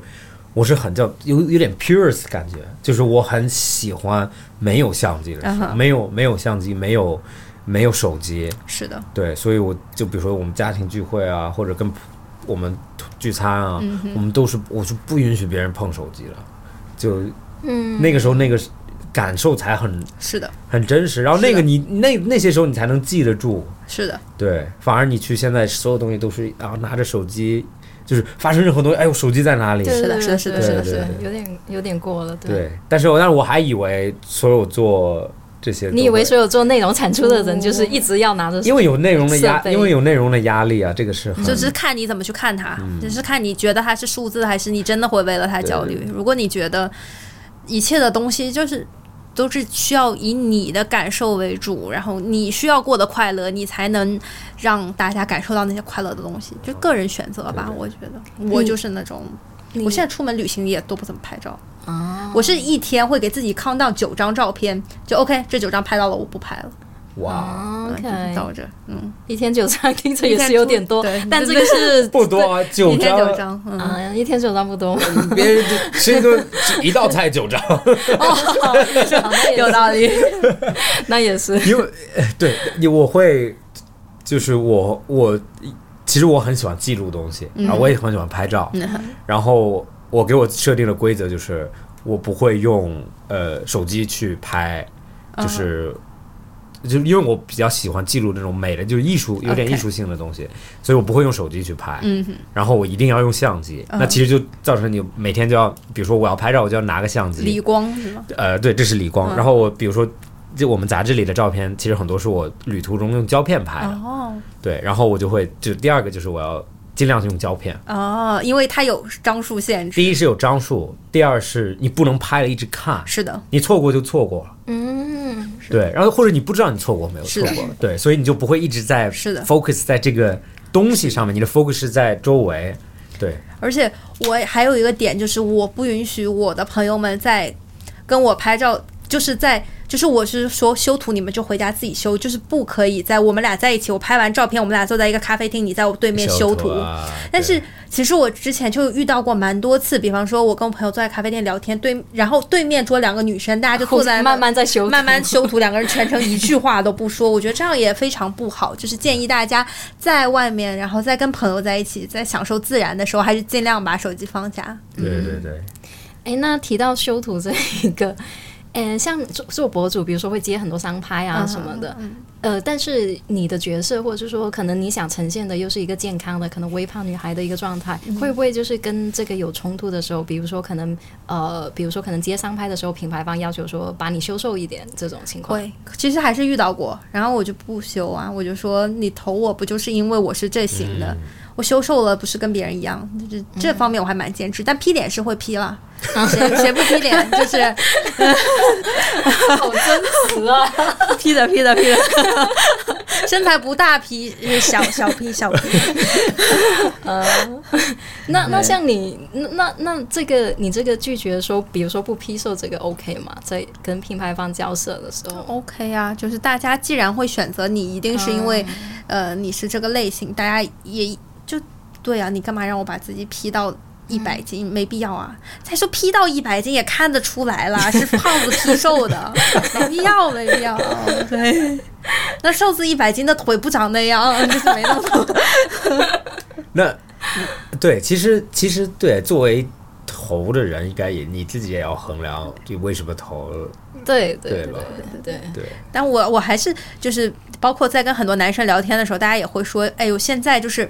[0.54, 4.28] 我是很叫有有点 purest 感觉，就是我很喜欢
[4.58, 7.20] 没有相机的时候，没有没有相机，没有
[7.64, 11.90] 没有手机，是的，对，所以我就比如说我们家庭聚会啊，或者跟
[12.46, 12.76] 我们
[13.18, 16.30] 聚餐啊，嗯我们都是我是不允许别人碰手机的，
[17.02, 17.20] 就
[17.62, 18.00] 嗯。
[18.00, 18.58] 那个时候那个
[19.12, 27.66] 感受才很是的，很真实，然后那个你那那些时候你才能记得住，是的，对，反而你去现在所有东西都是啊拿着手机，
[28.06, 29.84] 就是发生任何东西，哎我手机在哪里？
[29.84, 32.34] 是的是的是的是的是的有点有点过了。
[32.36, 35.30] 对，但是我但是我还以为所有做
[35.62, 38.60] 这些，你以为所有做内容产出的人就是一直要拿着？
[38.62, 46.04] 因为有内容的压，因为有内容的压力啊，这个是很就是看你怎么去看它，嗯只是看你觉得它是数字，还是你真的会为了它焦虑。
[46.12, 46.90] 如果你觉得
[47.68, 48.84] 一切的东西就是
[49.34, 54.18] 都是需要以你的感受为主，然后你需要过得快乐，你才能
[54.58, 57.72] 让大家感受到那些快乐的东西，就个人选择吧。
[57.74, 59.22] 我觉得我就是那种，
[59.84, 61.56] 我现在出门旅行也都不怎么拍照。
[62.34, 66.70] 我是一天会给自己 count down 九张照片，就 OK，这九张拍到了，我不拍了。
[67.16, 67.44] 哇。
[67.58, 74.96] 嗯 OK，照着，嗯，一天九张听着也是有点多但这个是 不多啊，九张，九张，嗯，啊，一天九张不多，
[75.34, 76.46] 别人就吃一顿
[76.80, 78.86] 一道菜九张，哦
[79.58, 80.10] 有道理。
[81.06, 81.58] 那也是。
[81.68, 81.84] 因为
[82.16, 83.54] 呃对你我会
[84.24, 85.38] 就是我我
[86.06, 88.72] 其实我很喜欢记录东西，然后我也很喜欢拍照，
[89.26, 91.68] 然后我给我设定的规则就是
[92.04, 94.86] 我不会用呃手机去拍，
[95.38, 95.92] 就是。
[96.84, 100.48] 就因为我比较喜欢记录那种美的，就是艺术有点艺术性的东西
[100.82, 102.00] 所以我不会用手机去拍。
[102.52, 107.44] 然后我一定要用相机，嗯那其实就造成你每天就要，比如说我要拍照，我就要拿个相机。
[107.44, 108.24] 理光是吗？
[108.36, 109.32] 呃，对，这是理光。
[109.32, 110.04] 嗯然后我比如说，
[110.56, 113.92] 就我们杂志里的照片，其实很多是我旅途中用胶片拍的。
[113.92, 117.78] 哦对，然后我就会，就第二个就是我要尽量用胶片。
[117.86, 119.96] 哦，因为它有张数限制。
[119.96, 124.50] 第一是有张数，第二是你不能拍了一直看，是的，你错过就错过了。
[124.66, 130.40] 嗯，对，然后或者你不知道你错过没有错过，对，所以你就不会一直在是的 focus 在这个
[130.72, 132.74] 东西上面，你的 focus 是在周围。
[133.18, 133.90] 对，而且
[134.26, 137.54] 我还有一个点就是，我不允许我的朋友们在
[138.04, 146.70] 跟我拍照，就是在就是我是说修图，你们就回家自己修，就是不可以在我们俩在一起，我拍完照片，我们俩坐在一个咖啡厅，你在我对面修图。
[146.70, 158.74] 啊但是其实我之前就遇到过蛮多次，比方说我跟我朋友坐在咖啡店聊天，对，然后对面桌两个女生，大家就坐在 慢慢在修图，慢慢修图，两个人全程一句话都不说， 我觉得这样也非常不好。
[158.74, 159.66] 就是建议大家
[159.98, 164.74] 在外面，然后再跟朋友在一起，在享受自然的时候，还是尽量把手机放下。
[164.96, 165.60] 对对对，
[166.24, 168.16] 哎，那提到修图这一个，
[168.72, 171.96] 呃，像做做博主，比如说会接很多商拍啊嗯什么的，
[172.40, 180.96] 呃，但是你的角色或者是说，可能你想呈现的又是一个健康的，可能微胖女孩的一个状态，嗯会不会就是跟这个有冲突的时候，比如说可能
[181.26, 185.60] 呃，比如说可能接商拍的时候，品牌方要求说把你修瘦一点这种情况？
[185.60, 191.14] 会，其实还是遇到过，然后我就不修啊，我就说你投我不就是因为我是这型的，
[191.54, 195.78] 我修瘦了不是跟别人一样，就是这方面我还蛮坚持，但 P 脸是会 P 了，
[196.30, 197.62] 谁谁不 P 脸就是
[199.56, 200.66] 好真实啊
[201.18, 201.96] ！P 的 P 的 P 的，
[203.28, 205.78] 身材不大 P 小小 P 小 P，
[208.28, 213.34] 那那像你，那那那这个你这个拒绝说，比如说不批售这个 OK 吗？
[213.44, 218.64] 在跟品牌方交涉的时候，OK 啊，就是大家既然会选择你，一定是因为、
[219.06, 221.18] 呃你是这个类型，大家也就
[222.02, 223.74] 对啊，你干嘛让我把自己 P 到
[224.08, 224.66] 一百斤？
[224.66, 225.34] 没必要啊！
[225.62, 229.32] 再说 P 到一百斤也看得出来啦， 是胖子 P 瘦的，
[229.78, 230.76] 没必要，没必要。
[231.30, 231.78] 对，
[232.42, 235.36] 那瘦子一百斤的腿不长那样， 就是没那么多。
[236.72, 236.94] 那
[237.80, 239.66] 对，其实其实对，作为
[240.06, 243.50] 投的人，应该也你自己也要衡量，你为什么投，
[244.04, 244.74] 对对对对
[245.22, 250.88] 对，对，但我我还是就是包括在跟很多男生聊天的时候，大家也会说，哎呦，现在就是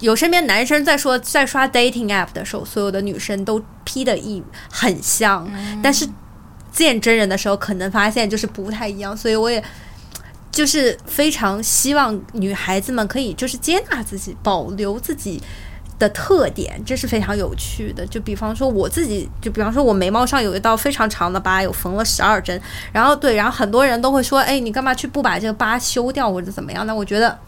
[0.00, 5.50] 有身边男生在说在刷 dating app 的时候，所有的女生都 P 的一很像，
[5.82, 6.08] 但是
[6.72, 9.62] 见真人的时候，可能发现就是不太一样，所以我也。
[10.50, 15.40] 就是非常希望女孩子们可以就是接纳自己，保留自己
[16.00, 18.04] 的特点，这是非常有趣的。
[18.06, 22.60] 就比方说我自己，就比方说我眉毛上有一道非常长的疤，有缝了十二针。
[22.90, 26.84] 然后对，然后很多人都会说，哎，你干嘛去不把这个疤修掉或者怎么样？
[26.86, 27.38] 那我觉得。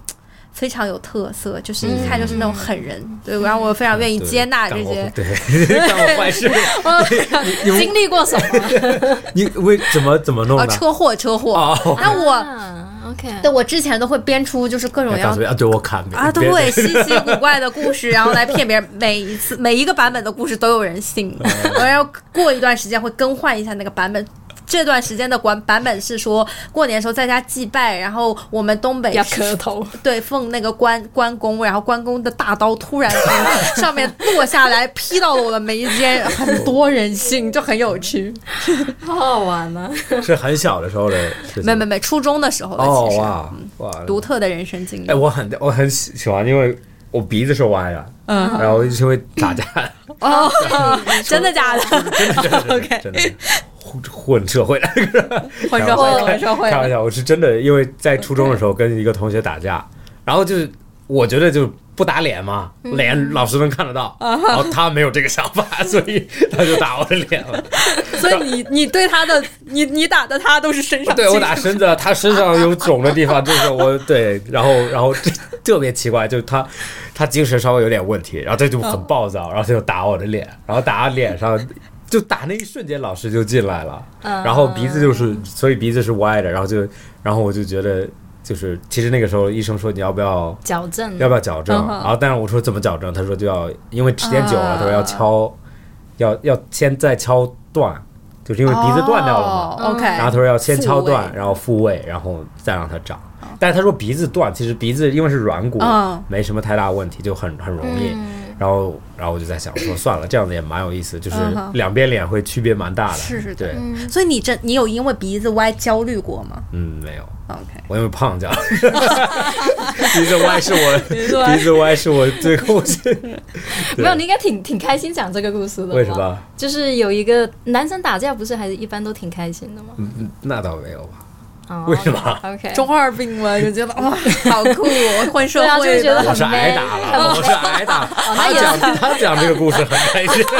[0.53, 5.11] 非常有特色，就是一看就是那种狠人，对，然后我非常愿意接纳这些。
[5.15, 5.25] 对，
[5.89, 6.51] 干过坏事，
[7.79, 9.19] 经历过什么？
[9.35, 10.73] 你为怎么怎么弄啊，的？
[10.75, 11.55] 车祸，车祸。
[11.55, 18.89] 哦，那我，啊，OK，对我之前都会编出就是各种各样告诉你啊，对我看啊，别对，稀奇古怪的故事，然后来骗别人。
[18.99, 21.35] 每一次每一个版本的故事都有人信，
[21.79, 24.25] 然后过一段时间会更换一下那个版本。
[24.71, 38.33] 这段时间的版版本是说过年的时候在家祭拜，然后我们东北要磕头， 对奉那个关关公，然后关公的大刀突然从上面落下来劈到了我的眉间，很多人性，就很有趣。
[39.05, 39.91] 好好玩啊！
[40.23, 41.19] 是很小的时候的。
[41.65, 45.09] 没没没，初中的时候的哦其实、哇哇，独特的人生经历。
[45.09, 46.79] 哎，我很我很喜喜欢，因为
[47.11, 49.65] 我鼻子是歪的，嗯然后就会打架，
[50.21, 50.49] 哦，
[51.27, 51.83] 真的假的？
[51.91, 53.21] 真的真的真的 OK 真的
[53.91, 54.89] 混混社会的，
[55.71, 56.77] 混社会，混社会开。
[56.79, 59.85] 玩笑，我是真的，因为在初中的时候跟一个同学打架，
[60.25, 60.71] 然后就是
[61.07, 67.63] 我觉得就不打脸嘛，嗯脸老师能看得到， 啊然后他没有这个想法， 所以他就打我的脸了。
[68.19, 75.31] 所以你你对他的你你打的他都是身上对我打身子，他身上有肿的地方，就是我对，然后然后这
[75.65, 76.67] 特别奇怪，就是他
[77.15, 81.59] 他精神稍微有点问题，然后他就很暴躁，然后他就打我的脸，然后打脸上。
[82.11, 86.87] 就打那一瞬间，老师就进来了，然后鼻子就是，所以鼻子是歪的，然后就，
[87.23, 88.07] 然后我就觉得，
[88.43, 91.17] 就是其实那个时候医生说你要不要矫正。
[91.19, 94.77] 要不要矫正，嗯然后但是我说怎么矫正，他说就要因为时间久了，啊。
[94.77, 95.57] 他说要敲，
[96.17, 97.95] 要要先再敲断，
[98.45, 103.19] 就是因为鼻子断掉了嘛，哦 OK，然后他说要先敲断，然后复位，然后再让它长。
[103.59, 106.21] 但是他说鼻子断，其实鼻子因为是软骨，嗯。
[106.29, 108.17] 没什么太大问题，就很很容易。
[108.61, 111.37] 然后然后我就在想说，算了，这样子也蛮有意思，就是
[111.73, 113.17] 两边脸会区别蛮大的。
[113.17, 113.75] 是是对，
[114.07, 117.23] 所以你这你有因为鼻子歪焦虑过吗嗯，没有。
[117.49, 118.55] ？OK，我因为胖这样，
[120.15, 121.27] 鼻子歪是我鼻
[121.63, 123.13] 子歪是我最后是，
[123.97, 125.95] 没有，你应该挺挺开心讲这个故事的。
[125.95, 126.39] 为什么？
[126.55, 129.89] 就是有一个男生打架，不是还是一般都挺开心的吗？
[129.97, 131.25] 嗯那倒没有吧？
[131.71, 134.11] 哦为什么？？OK，中二病嘛，就觉得哇，
[134.51, 135.97] 好酷哦，混社对啊就会的。
[135.99, 138.07] 是觉得很我是挨打了，我是挨打。
[138.07, 140.45] 他讲他讲这个故事很开心。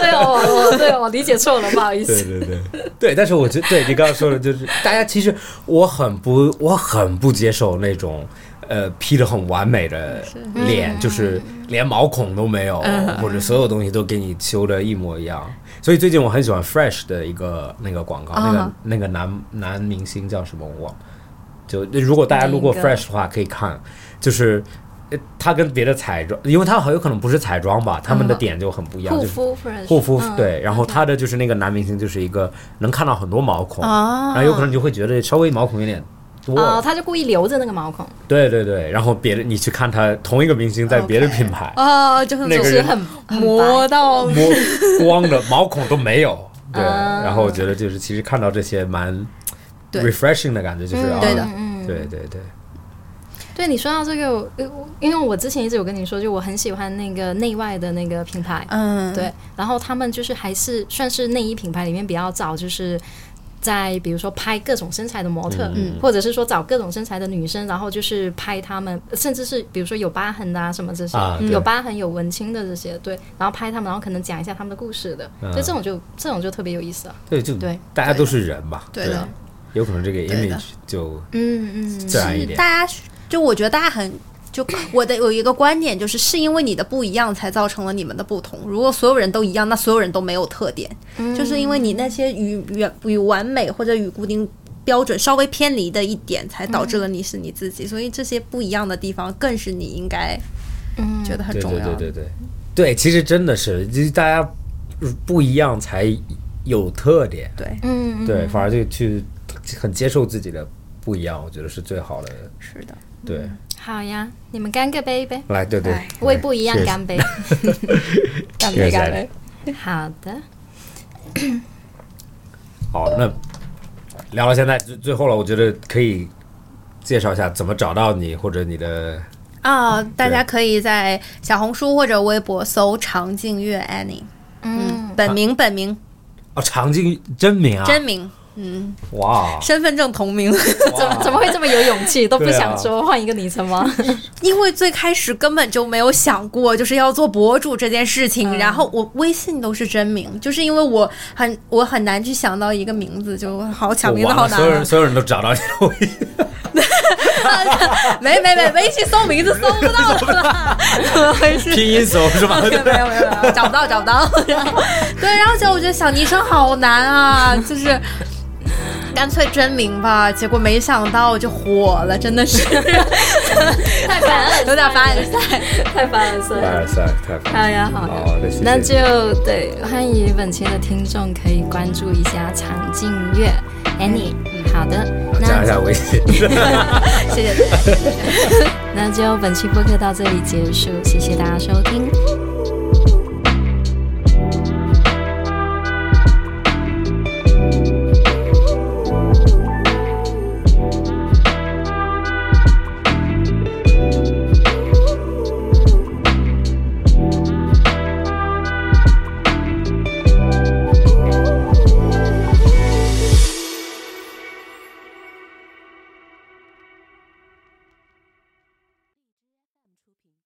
[0.00, 2.24] 对哦，我对我理解错了，不好意对思。
[2.24, 2.58] 对对
[2.98, 5.34] 对，但是我觉得对你刚刚说的，就是大家其实
[5.64, 8.26] 我很不我很不接受那种
[8.68, 10.22] 呃 P 的很完美的
[10.66, 12.84] 脸，就是连毛孔都没有，
[13.22, 15.50] 或者所有东西都给你修的一模一样。
[15.82, 20.94] 所以最近我很喜欢 Fresh 的一个那个广告，那个啊那个男男明星叫什么我，
[21.66, 23.78] 就如果大家路过 Fresh 的话可以看，
[24.18, 24.64] 就是。
[25.10, 30.36] 呃他跟别的彩妆，因为他很有可能不是彩妆吧，他们的点就很不一样，就是护肤 fresh，护肤嗯。
[30.36, 34.28] 对，然后他的就是那个男明星，就是一个能看到很多毛孔，啊。
[34.28, 36.02] 然后有可能你就会觉得稍微毛孔有点
[36.44, 42.98] 多，哦，他就故意留着那个毛孔，对对对，然后别的你去看他同一个明星在别的品牌啊，就很那个人就是很
[43.40, 44.46] 磨到磨
[45.00, 46.38] 光的毛孔都没有，
[46.72, 47.22] 对，啊。
[47.24, 49.26] 然后我觉得就是其实看到这些蛮
[49.92, 51.46] refreshing 的感觉，就是啊，对的。
[51.56, 52.40] 嗯，对对对，
[53.54, 54.50] 对你说到这个，
[55.00, 62.98] 因为我之前一直有跟你说，就我很喜欢那个内外的那个品牌，嗯，对，然后他们就是还是算是内衣品牌里面比较早，就是
[63.62, 65.94] 在比如说拍各种身材的模特，嗯。
[66.02, 75.50] 或者是说找各种身材的女生，然后就是拍她们，甚至是比如说有疤痕的啊什么这些，啊有疤痕有文青的这些，对，然后拍他们，然后可能讲一下他们的故事的，嗯。
[75.52, 77.78] 就这种就这种就特别有意思啊，对就对。
[77.94, 79.06] 大家都是人嘛，对。
[79.06, 79.26] 的，
[79.72, 82.92] 有可能这个 image 就嗯嗯，自然一点，大家
[83.28, 84.12] 就我觉得大家很。
[84.52, 88.60] 就我的有一个观点，就是是因为你的不一样，才造成了你们的不同。
[88.66, 90.88] 如果所有人都一样，那所有人都没有特点。
[91.34, 94.46] 就是因为你那些与与与完美或者与固定
[94.84, 97.86] 标准稍微偏离的一点，才导致了你是你自己。
[97.86, 100.38] 所以这些不一样的地方，更是你应该
[100.98, 101.94] 嗯觉得很重要的。
[101.94, 102.24] 对对对
[102.74, 104.46] 对，对，其实真的是，就是大家
[105.24, 106.14] 不一样才
[106.64, 109.24] 有特点，对嗯，对，反而就去
[109.80, 110.68] 很接受自己的
[111.00, 112.30] 不一样，我觉得是最好的。
[112.58, 112.94] 是的。
[113.24, 113.48] 对，
[113.84, 115.92] 好呀，你们干个杯呗，来，对对。
[115.92, 117.18] 哎，我也不一样干杯，
[118.56, 119.28] 干杯干杯！
[119.72, 120.36] 好的，
[122.92, 123.28] 好，那
[124.30, 126.28] 聊到现在最最后了，我觉得可以
[127.02, 129.20] 介绍一下怎么找到你或者你的
[129.62, 134.22] 啊，大家可以在小红书或者微博搜“常静月 Annie”，
[134.62, 135.96] 嗯，本名本名。
[136.54, 140.52] 哦，常静真名啊，真名，嗯，哇，身份证同名。
[140.96, 142.28] 怎么怎么会这么有勇气？
[142.28, 143.90] 都不想说换一个昵称吗？
[144.42, 154.84] 因为最开始根本就没有想过就是要做博主这件事情，然后我微信都是真名，就是因为我很我很难去想到一个名字，就好抢名字，好难所有人啊。
[154.84, 156.10] 所有人都找到你的微信，
[158.20, 160.76] 没没没，微信搜名字搜不到的啦，
[161.14, 161.70] 怎么回事？
[161.74, 162.60] 拼音搜是吧？
[162.60, 164.30] 没有没有没有，没有找不到找不到。
[164.46, 164.82] 然后
[165.20, 167.98] 对，然后就我觉得小昵称好难啊，就是。
[169.14, 172.64] 干脆真名吧，结果没想到就火了，真的是
[174.08, 175.60] 太凡尔有点凡尔赛。
[175.94, 176.62] 太凡尔赛了。
[176.62, 178.14] 凡尔赛，太烦好呀，好呀
[178.62, 178.94] 那就
[179.44, 183.52] 对，欢迎本期的听众可以关注一下常静月
[184.00, 184.34] Annie。
[184.72, 185.06] 好的，
[185.40, 186.20] 那加一下微信。
[186.26, 188.70] 谢谢大家。
[188.94, 192.10] 那就本期播客到这里结束，谢谢大家收听，